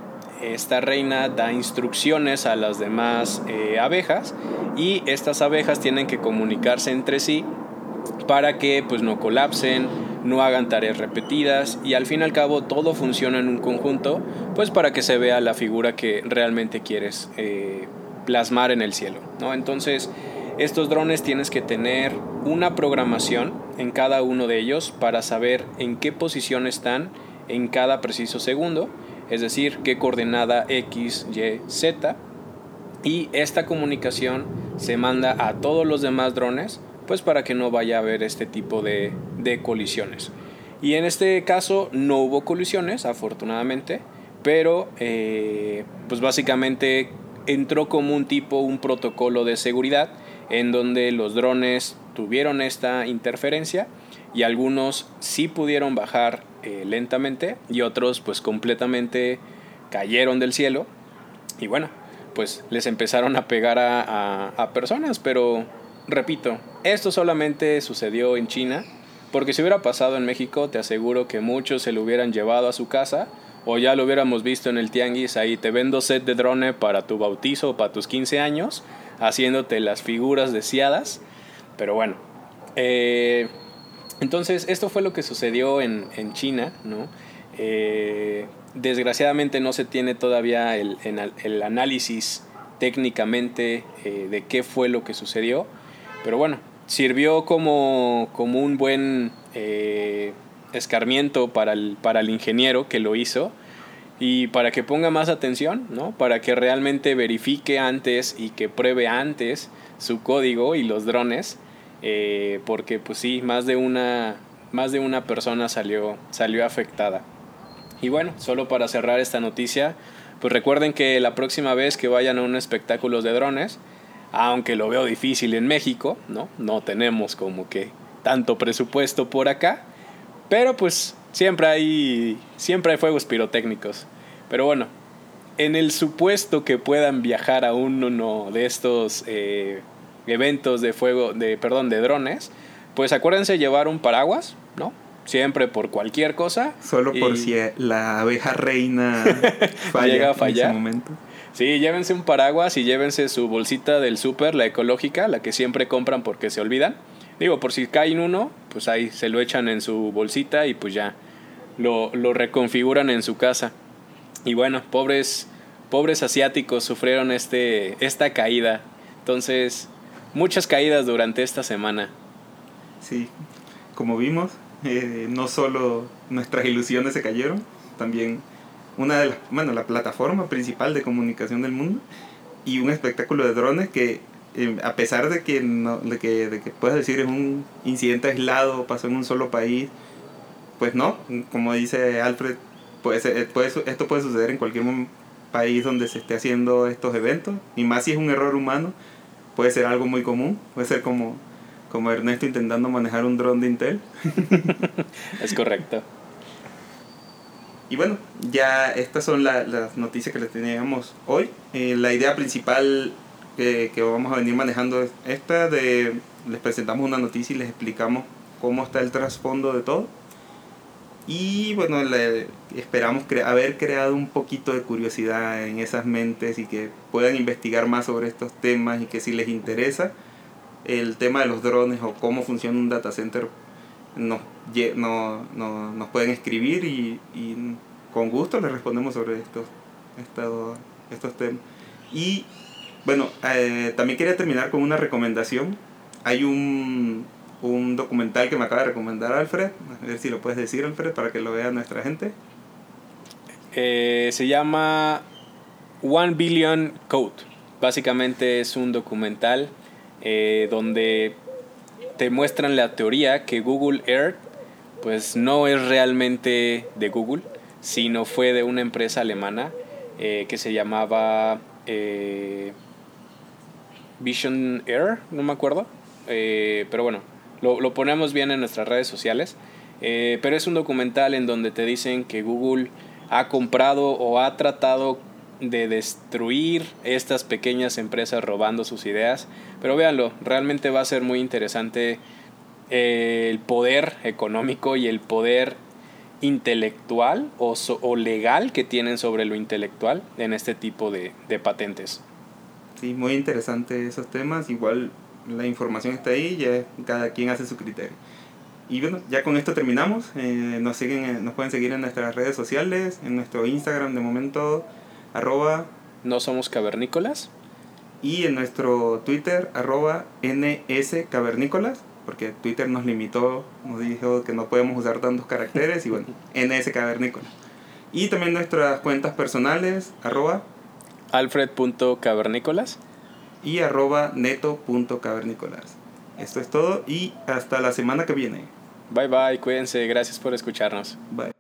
esta 0.42 0.80
reina 0.80 1.28
da 1.28 1.52
instrucciones 1.52 2.46
a 2.46 2.56
las 2.56 2.78
demás 2.78 3.42
eh, 3.48 3.78
abejas 3.78 4.34
y 4.76 5.02
estas 5.06 5.42
abejas 5.42 5.80
tienen 5.80 6.06
que 6.06 6.18
comunicarse 6.18 6.90
entre 6.90 7.20
sí 7.20 7.44
para 8.26 8.58
que 8.58 8.84
pues 8.86 9.02
no 9.02 9.20
colapsen, 9.20 9.88
no 10.24 10.42
hagan 10.42 10.68
tareas 10.68 10.98
repetidas 10.98 11.78
y 11.84 11.94
al 11.94 12.06
fin 12.06 12.20
y 12.20 12.24
al 12.24 12.32
cabo 12.32 12.62
todo 12.62 12.94
funciona 12.94 13.38
en 13.38 13.48
un 13.48 13.58
conjunto 13.58 14.20
pues 14.54 14.70
para 14.70 14.92
que 14.92 15.02
se 15.02 15.18
vea 15.18 15.40
la 15.40 15.54
figura 15.54 15.96
que 15.96 16.22
realmente 16.24 16.80
quieres 16.80 17.30
eh, 17.36 17.88
plasmar 18.26 18.70
en 18.70 18.82
el 18.82 18.92
cielo, 18.92 19.18
¿no? 19.40 19.54
Entonces 19.54 20.10
estos 20.58 20.88
drones 20.88 21.22
tienes 21.22 21.50
que 21.50 21.62
tener 21.62 22.12
una 22.44 22.74
programación 22.74 23.52
en 23.78 23.90
cada 23.90 24.22
uno 24.22 24.46
de 24.46 24.58
ellos 24.58 24.92
para 24.98 25.22
saber 25.22 25.64
en 25.78 25.96
qué 25.96 26.12
posición 26.12 26.66
están 26.66 27.10
en 27.48 27.68
cada 27.68 28.00
preciso 28.00 28.40
segundo 28.40 28.88
es 29.30 29.40
decir, 29.40 29.78
qué 29.84 29.98
coordenada 29.98 30.64
X, 30.68 31.26
Y, 31.32 31.60
Z. 31.68 32.16
Y 33.02 33.28
esta 33.32 33.64
comunicación 33.64 34.44
se 34.76 34.96
manda 34.96 35.36
a 35.38 35.54
todos 35.54 35.86
los 35.86 36.02
demás 36.02 36.34
drones, 36.34 36.80
pues 37.06 37.22
para 37.22 37.44
que 37.44 37.54
no 37.54 37.70
vaya 37.70 37.96
a 37.96 38.00
haber 38.00 38.22
este 38.22 38.44
tipo 38.46 38.82
de, 38.82 39.12
de 39.38 39.62
colisiones. 39.62 40.32
Y 40.82 40.94
en 40.94 41.04
este 41.04 41.42
caso 41.44 41.88
no 41.92 42.18
hubo 42.18 42.42
colisiones, 42.42 43.06
afortunadamente, 43.06 44.00
pero 44.42 44.88
eh, 44.98 45.84
pues 46.08 46.20
básicamente 46.20 47.10
entró 47.46 47.88
como 47.88 48.14
un 48.14 48.26
tipo, 48.26 48.60
un 48.60 48.78
protocolo 48.78 49.44
de 49.44 49.56
seguridad 49.56 50.10
en 50.50 50.72
donde 50.72 51.12
los 51.12 51.34
drones 51.34 51.96
tuvieron 52.14 52.60
esta 52.60 53.06
interferencia 53.06 53.86
y 54.34 54.42
algunos 54.42 55.06
sí 55.20 55.48
pudieron 55.48 55.94
bajar 55.94 56.44
eh, 56.62 56.84
lentamente 56.86 57.56
y 57.68 57.80
otros 57.80 58.20
pues 58.20 58.40
completamente 58.40 59.38
cayeron 59.90 60.38
del 60.38 60.52
cielo 60.52 60.86
y 61.58 61.66
bueno, 61.66 61.88
pues 62.34 62.64
les 62.70 62.86
empezaron 62.86 63.36
a 63.36 63.48
pegar 63.48 63.78
a, 63.78 64.02
a, 64.02 64.48
a 64.56 64.72
personas, 64.72 65.18
pero 65.18 65.64
repito, 66.06 66.58
esto 66.84 67.10
solamente 67.12 67.80
sucedió 67.80 68.36
en 68.36 68.46
China, 68.46 68.84
porque 69.32 69.52
si 69.52 69.62
hubiera 69.62 69.82
pasado 69.82 70.16
en 70.16 70.24
México, 70.24 70.70
te 70.70 70.78
aseguro 70.78 71.28
que 71.28 71.40
muchos 71.40 71.82
se 71.82 71.92
lo 71.92 72.02
hubieran 72.02 72.32
llevado 72.32 72.68
a 72.68 72.72
su 72.72 72.88
casa 72.88 73.28
o 73.66 73.78
ya 73.78 73.94
lo 73.94 74.04
hubiéramos 74.04 74.42
visto 74.42 74.70
en 74.70 74.78
el 74.78 74.90
tianguis, 74.90 75.36
ahí 75.36 75.56
te 75.56 75.70
vendo 75.70 76.00
set 76.00 76.24
de 76.24 76.34
drone 76.34 76.72
para 76.72 77.06
tu 77.06 77.18
bautizo 77.18 77.70
o 77.70 77.76
para 77.76 77.92
tus 77.92 78.06
15 78.06 78.40
años, 78.40 78.82
haciéndote 79.18 79.80
las 79.80 80.02
figuras 80.02 80.52
deseadas. 80.52 81.20
Pero 81.76 81.94
bueno, 81.94 82.16
eh, 82.76 83.48
Entonces, 84.20 84.66
esto 84.68 84.88
fue 84.88 85.02
lo 85.02 85.12
que 85.12 85.22
sucedió 85.22 85.80
en, 85.80 86.06
en 86.16 86.32
China, 86.32 86.72
¿no? 86.84 87.08
Eh, 87.58 88.46
desgraciadamente 88.74 89.60
no 89.60 89.72
se 89.72 89.84
tiene 89.84 90.14
todavía 90.14 90.76
el, 90.76 90.96
el 91.02 91.62
análisis 91.62 92.44
técnicamente 92.80 93.84
eh, 94.04 94.26
de 94.28 94.44
qué 94.46 94.64
fue 94.64 94.88
lo 94.88 95.04
que 95.04 95.14
sucedió, 95.14 95.66
pero 96.24 96.36
bueno, 96.38 96.58
sirvió 96.86 97.44
como, 97.44 98.28
como 98.32 98.60
un 98.60 98.76
buen 98.76 99.30
eh, 99.54 100.32
escarmiento 100.72 101.52
para 101.52 101.74
el, 101.74 101.96
para 102.02 102.18
el 102.18 102.30
ingeniero 102.30 102.88
que 102.88 102.98
lo 102.98 103.14
hizo 103.14 103.52
y 104.18 104.48
para 104.48 104.72
que 104.72 104.82
ponga 104.82 105.10
más 105.10 105.28
atención, 105.28 105.86
¿no? 105.90 106.10
Para 106.12 106.40
que 106.40 106.56
realmente 106.56 107.14
verifique 107.14 107.78
antes 107.78 108.34
y 108.36 108.50
que 108.50 108.68
pruebe 108.68 109.06
antes 109.06 109.70
su 109.98 110.22
código 110.22 110.74
y 110.74 110.82
los 110.82 111.04
drones, 111.04 111.58
eh, 112.02 112.60
porque 112.64 112.98
pues 112.98 113.18
sí, 113.18 113.42
más 113.42 113.66
de 113.66 113.76
una, 113.76 114.36
más 114.72 114.92
de 114.92 115.00
una 115.00 115.24
persona 115.24 115.68
salió, 115.68 116.16
salió 116.30 116.64
afectada. 116.64 117.22
Y 118.02 118.08
bueno, 118.08 118.32
solo 118.38 118.68
para 118.68 118.88
cerrar 118.88 119.20
esta 119.20 119.40
noticia, 119.40 119.94
pues 120.40 120.52
recuerden 120.52 120.92
que 120.92 121.20
la 121.20 121.34
próxima 121.34 121.74
vez 121.74 121.96
que 121.96 122.08
vayan 122.08 122.38
a 122.38 122.42
un 122.42 122.56
espectáculo 122.56 123.20
de 123.20 123.32
drones, 123.32 123.78
aunque 124.32 124.76
lo 124.76 124.88
veo 124.88 125.04
difícil 125.04 125.54
en 125.54 125.66
México, 125.66 126.16
¿no? 126.28 126.48
No 126.58 126.80
tenemos 126.80 127.36
como 127.36 127.68
que 127.68 127.90
tanto 128.22 128.56
presupuesto 128.56 129.28
por 129.28 129.48
acá, 129.48 129.82
pero 130.48 130.76
pues 130.76 131.14
siempre 131.32 131.66
hay, 131.66 132.38
siempre 132.56 132.92
hay 132.92 132.98
fuegos 132.98 133.24
pirotécnicos. 133.24 134.06
Pero 134.48 134.64
bueno, 134.64 134.86
en 135.58 135.76
el 135.76 135.90
supuesto 135.90 136.64
que 136.64 136.78
puedan 136.78 137.22
viajar 137.22 137.64
a 137.64 137.74
uno 137.74 138.50
de 138.50 138.64
estos 138.66 139.24
eh, 139.26 139.82
eventos 140.30 140.80
de 140.80 140.92
fuego, 140.92 141.32
de, 141.32 141.56
perdón, 141.56 141.88
de 141.88 142.00
drones, 142.00 142.50
pues 142.94 143.12
acuérdense 143.12 143.58
llevar 143.58 143.88
un 143.88 143.98
paraguas, 143.98 144.56
¿no? 144.76 144.92
Siempre 145.24 145.68
por 145.68 145.90
cualquier 145.90 146.34
cosa. 146.34 146.74
Solo 146.82 147.12
por 147.12 147.36
si 147.36 147.54
la 147.76 148.20
abeja 148.20 148.52
reina 148.52 149.24
falla 149.92 150.06
llega 150.12 150.30
a 150.30 150.34
fallar. 150.34 150.70
en 150.70 150.70
ese 150.70 150.74
momento. 150.74 151.12
Sí, 151.52 151.78
llévense 151.78 152.14
un 152.14 152.22
paraguas 152.22 152.76
y 152.76 152.84
llévense 152.84 153.28
su 153.28 153.48
bolsita 153.48 154.00
del 154.00 154.18
súper, 154.18 154.54
la 154.54 154.66
ecológica, 154.66 155.28
la 155.28 155.42
que 155.42 155.52
siempre 155.52 155.88
compran 155.88 156.22
porque 156.22 156.50
se 156.50 156.60
olvidan. 156.60 156.96
Digo, 157.38 157.58
por 157.58 157.72
si 157.72 157.86
caen 157.86 158.20
uno, 158.20 158.50
pues 158.70 158.88
ahí 158.88 159.10
se 159.10 159.28
lo 159.28 159.40
echan 159.40 159.68
en 159.68 159.80
su 159.80 160.12
bolsita 160.12 160.66
y 160.66 160.74
pues 160.74 160.94
ya 160.94 161.14
lo, 161.78 162.14
lo 162.14 162.34
reconfiguran 162.34 163.10
en 163.10 163.22
su 163.22 163.36
casa. 163.36 163.72
Y 164.44 164.54
bueno, 164.54 164.82
pobres, 164.90 165.48
pobres 165.90 166.22
asiáticos 166.22 166.84
sufrieron 166.84 167.32
este, 167.32 167.96
esta 168.04 168.32
caída. 168.32 168.82
Entonces, 169.18 169.88
muchas 170.34 170.66
caídas 170.66 171.06
durante 171.06 171.42
esta 171.42 171.62
semana. 171.62 172.10
Sí, 173.00 173.28
como 173.94 174.16
vimos, 174.16 174.52
eh, 174.84 175.26
no 175.28 175.48
solo 175.48 176.06
nuestras 176.28 176.64
ilusiones 176.64 177.14
se 177.14 177.22
cayeron, 177.22 177.62
también 177.98 178.40
una 178.96 179.20
de 179.20 179.30
las, 179.30 179.38
bueno, 179.50 179.72
la 179.72 179.86
plataforma 179.86 180.48
principal 180.48 180.94
de 180.94 181.02
comunicación 181.02 181.62
del 181.62 181.72
mundo 181.72 182.00
y 182.64 182.80
un 182.80 182.90
espectáculo 182.90 183.46
de 183.46 183.54
drones 183.54 183.88
que 183.88 184.20
eh, 184.56 184.76
a 184.82 184.96
pesar 184.96 185.28
de 185.28 185.42
que, 185.42 185.60
no, 185.60 185.98
de 185.98 186.18
que, 186.18 186.48
de 186.48 186.60
que 186.60 186.70
puedes 186.70 186.96
decir 186.96 187.20
es 187.20 187.26
un 187.26 187.64
incidente 187.84 188.28
aislado, 188.28 188.86
pasó 188.86 189.06
en 189.06 189.16
un 189.16 189.24
solo 189.24 189.50
país, 189.50 189.88
pues 190.78 190.94
no, 190.94 191.16
como 191.52 191.72
dice 191.72 192.20
Alfred, 192.20 192.56
puede, 193.02 193.44
puede 193.46 193.68
esto 193.86 194.08
puede 194.08 194.22
suceder 194.22 194.50
en 194.50 194.56
cualquier 194.56 194.84
país 195.52 195.84
donde 195.84 196.08
se 196.08 196.18
esté 196.18 196.34
haciendo 196.34 196.88
estos 196.88 197.14
eventos, 197.14 197.54
y 197.76 197.84
más 197.84 198.04
si 198.04 198.12
es 198.12 198.18
un 198.18 198.30
error 198.30 198.54
humano, 198.56 198.92
puede 199.60 199.72
ser 199.72 199.84
algo 199.84 200.06
muy 200.06 200.22
común, 200.22 200.58
puede 200.74 200.88
ser 200.88 201.02
como 201.02 201.36
como 201.92 202.10
Ernesto 202.10 202.46
intentando 202.46 202.88
manejar 202.88 203.26
un 203.26 203.36
dron 203.36 203.60
de 203.60 203.66
Intel. 203.66 204.00
es 205.42 205.52
correcto. 205.52 206.02
Y 207.90 207.96
bueno, 207.96 208.16
ya 208.50 208.90
estas 208.90 209.22
son 209.22 209.44
las 209.44 209.98
noticias 209.98 210.32
que 210.32 210.38
les 210.38 210.48
teníamos 210.50 211.14
hoy. 211.26 211.50
Eh, 211.74 211.94
la 211.94 212.14
idea 212.14 212.34
principal 212.36 213.12
que, 213.58 213.92
que, 213.94 214.00
vamos 214.00 214.32
a 214.32 214.36
venir 214.36 214.54
manejando 214.54 215.02
es 215.02 215.10
esta 215.26 215.68
de 215.68 216.14
les 216.48 216.60
presentamos 216.60 217.04
una 217.04 217.18
noticia 217.18 217.54
y 217.54 217.58
les 217.58 217.68
explicamos 217.68 218.24
cómo 218.62 218.82
está 218.84 219.00
el 219.00 219.10
trasfondo 219.10 219.74
de 219.74 219.82
todo. 219.82 220.08
Y 221.32 221.74
bueno, 221.76 222.02
esperamos 222.74 223.22
haber 223.44 223.78
creado 223.78 224.16
un 224.16 224.28
poquito 224.28 224.72
de 224.72 224.82
curiosidad 224.82 225.64
en 225.64 225.78
esas 225.78 226.04
mentes 226.04 226.58
y 226.58 226.66
que 226.66 226.90
puedan 227.12 227.36
investigar 227.36 227.86
más 227.86 228.06
sobre 228.06 228.26
estos 228.26 228.52
temas 228.54 229.00
y 229.00 229.06
que 229.06 229.20
si 229.20 229.30
les 229.30 229.46
interesa, 229.46 230.12
el 230.84 231.16
tema 231.18 231.42
de 231.42 231.46
los 231.46 231.62
drones 231.62 232.02
o 232.02 232.14
cómo 232.14 232.42
funciona 232.42 232.76
un 232.76 232.88
data 232.88 233.12
center, 233.12 233.46
nos, 234.16 234.40
no, 234.96 235.46
no, 235.54 235.92
nos 235.92 236.08
pueden 236.08 236.30
escribir 236.30 236.84
y, 236.84 237.20
y, 237.32 237.76
con 238.12 238.28
gusto 238.28 238.60
les 238.60 238.72
respondemos 238.72 239.14
sobre 239.14 239.38
estos, 239.38 239.66
estos, 240.20 240.78
estos 241.12 241.36
temas. 241.36 241.60
Y 242.12 242.44
bueno, 243.04 243.28
eh, 243.44 243.94
también 243.96 244.16
quería 244.16 244.36
terminar 244.36 244.70
con 244.70 244.82
una 244.82 244.96
recomendación. 244.96 245.76
Hay 246.24 246.42
un, 246.42 247.24
un 247.62 247.96
documental 247.96 248.48
que 248.48 248.56
me 248.56 248.64
acaba 248.64 248.82
de 248.82 248.88
recomendar 248.88 249.32
Alfred, 249.32 249.70
a 250.02 250.06
ver 250.06 250.18
si 250.18 250.30
lo 250.30 250.40
puedes 250.40 250.56
decir 250.56 250.84
Alfred 250.84 251.12
para 251.12 251.30
que 251.30 251.40
lo 251.40 251.52
vea 251.52 251.70
nuestra 251.70 252.02
gente. 252.02 252.32
Eh, 253.74 254.30
se 254.32 254.48
llama 254.48 255.22
One 256.02 256.34
Billion 256.34 256.92
Code. 257.08 257.34
Básicamente 257.80 258.60
es 258.60 258.76
un 258.76 258.92
documental 258.92 259.68
eh, 260.22 260.66
donde 260.70 261.34
te 262.16 262.30
muestran 262.30 262.76
la 262.76 262.96
teoría 262.96 263.44
que 263.44 263.60
Google 263.60 264.02
Earth 264.06 264.36
pues 265.02 265.36
no 265.36 265.66
es 265.66 265.88
realmente 265.88 266.86
de 266.96 267.08
Google, 267.08 267.42
sino 267.80 268.24
fue 268.26 268.52
de 268.52 268.62
una 268.62 268.82
empresa 268.82 269.22
alemana 269.22 269.70
eh, 270.18 270.44
que 270.46 270.58
se 270.58 270.74
llamaba 270.74 271.60
Vision 274.18 274.82
Air, 274.86 275.18
no 275.30 275.42
me 275.42 275.52
acuerdo, 275.52 275.86
pero 276.26 277.02
bueno, 277.02 277.20
lo, 277.62 277.80
lo, 277.80 277.94
ponemos 277.94 278.32
bien 278.32 278.50
en 278.50 278.60
nuestras 278.60 278.88
redes 278.88 279.06
sociales, 279.08 279.56
pero 280.00 280.56
es 280.56 280.66
un 280.66 280.74
documental 280.74 281.34
en 281.34 281.46
donde 281.46 281.70
te 281.70 281.84
dicen 281.84 282.24
que 282.24 282.42
Google 282.42 282.88
ha 283.30 283.48
comprado 283.48 284.10
o 284.10 284.40
ha 284.40 284.56
tratado 284.56 285.18
de 285.60 285.88
destruir 285.88 286.84
estas 287.04 287.44
pequeñas 287.44 287.98
empresas 287.98 288.42
robando 288.42 288.84
sus 288.84 289.06
ideas. 289.06 289.46
Pero 289.80 289.96
véanlo, 289.96 290.32
realmente 290.42 290.90
va 290.90 291.00
a 291.00 291.04
ser 291.04 291.22
muy 291.22 291.38
interesante 291.38 292.18
eh, 292.90 293.48
el 293.50 293.58
poder 293.58 294.14
económico 294.24 294.96
y 294.96 295.06
el 295.06 295.20
poder 295.20 295.76
intelectual 296.40 297.50
o, 297.58 297.74
o, 298.00 298.16
legal 298.16 298.72
que 298.72 298.82
tienen 298.82 299.18
sobre 299.18 299.44
lo 299.44 299.54
intelectual 299.54 300.22
en 300.38 300.54
este 300.54 300.74
tipo 300.74 301.10
de, 301.10 301.32
de, 301.48 301.58
patentes. 301.58 302.22
Sí, 302.98 303.12
muy 303.12 303.34
interesante 303.34 304.06
esos 304.06 304.26
temas. 304.28 304.70
Igual 304.70 305.10
la 305.48 305.66
información 305.66 306.14
está 306.14 306.30
ahí, 306.30 306.56
ya 306.56 306.84
cada 307.06 307.30
quien 307.30 307.48
hace 307.48 307.66
su 307.66 307.76
criterio. 307.76 308.16
Y 308.88 309.00
bueno, 309.00 309.20
ya 309.30 309.44
con 309.44 309.56
esto 309.56 309.72
terminamos. 309.72 310.32
Eh, 310.34 310.78
nos, 310.80 310.96
siguen, 310.96 311.44
nos 311.44 311.54
pueden 311.54 311.70
seguir 311.70 311.92
en 311.92 312.00
nuestras 312.00 312.34
redes 312.34 312.56
sociales, 312.56 313.20
en 313.24 313.36
nuestro 313.36 313.66
Instagram 313.66 314.14
de 314.14 314.20
momento 314.20 314.84
arroba 315.32 315.86
no 316.24 316.40
somos 316.40 316.68
cavernícolas. 316.68 317.50
Y 318.22 318.44
en 318.44 318.54
nuestro 318.54 319.22
Twitter, 319.24 319.70
arroba 319.72 320.26
NS 320.42 321.24
Cavernícolas, 321.30 322.02
porque 322.26 322.52
Twitter 322.62 322.88
nos 322.88 323.06
limitó, 323.06 323.64
nos 323.86 324.00
dijo 324.00 324.44
que 324.44 324.52
no 324.52 324.68
podemos 324.68 324.98
usar 324.98 325.20
tantos 325.20 325.46
caracteres, 325.46 326.04
y 326.04 326.10
bueno, 326.10 326.26
NS 326.54 326.90
Cavernícolas. 326.92 327.48
Y 328.12 328.28
también 328.28 328.52
nuestras 328.52 329.00
cuentas 329.00 329.34
personales, 329.34 330.12
arroba 330.22 330.62
alfred.cavernícolas 331.32 332.98
y 333.62 333.80
arroba 333.80 334.32
neto.cavernícolas. 334.34 335.96
Esto 336.38 336.60
es 336.60 336.68
todo 336.68 337.04
y 337.06 337.34
hasta 337.46 337.80
la 337.80 337.92
semana 337.92 338.26
que 338.26 338.32
viene. 338.32 338.64
Bye 339.10 339.28
bye, 339.28 339.60
cuídense, 339.60 340.06
gracias 340.06 340.38
por 340.38 340.54
escucharnos. 340.54 341.18
Bye. 341.30 341.59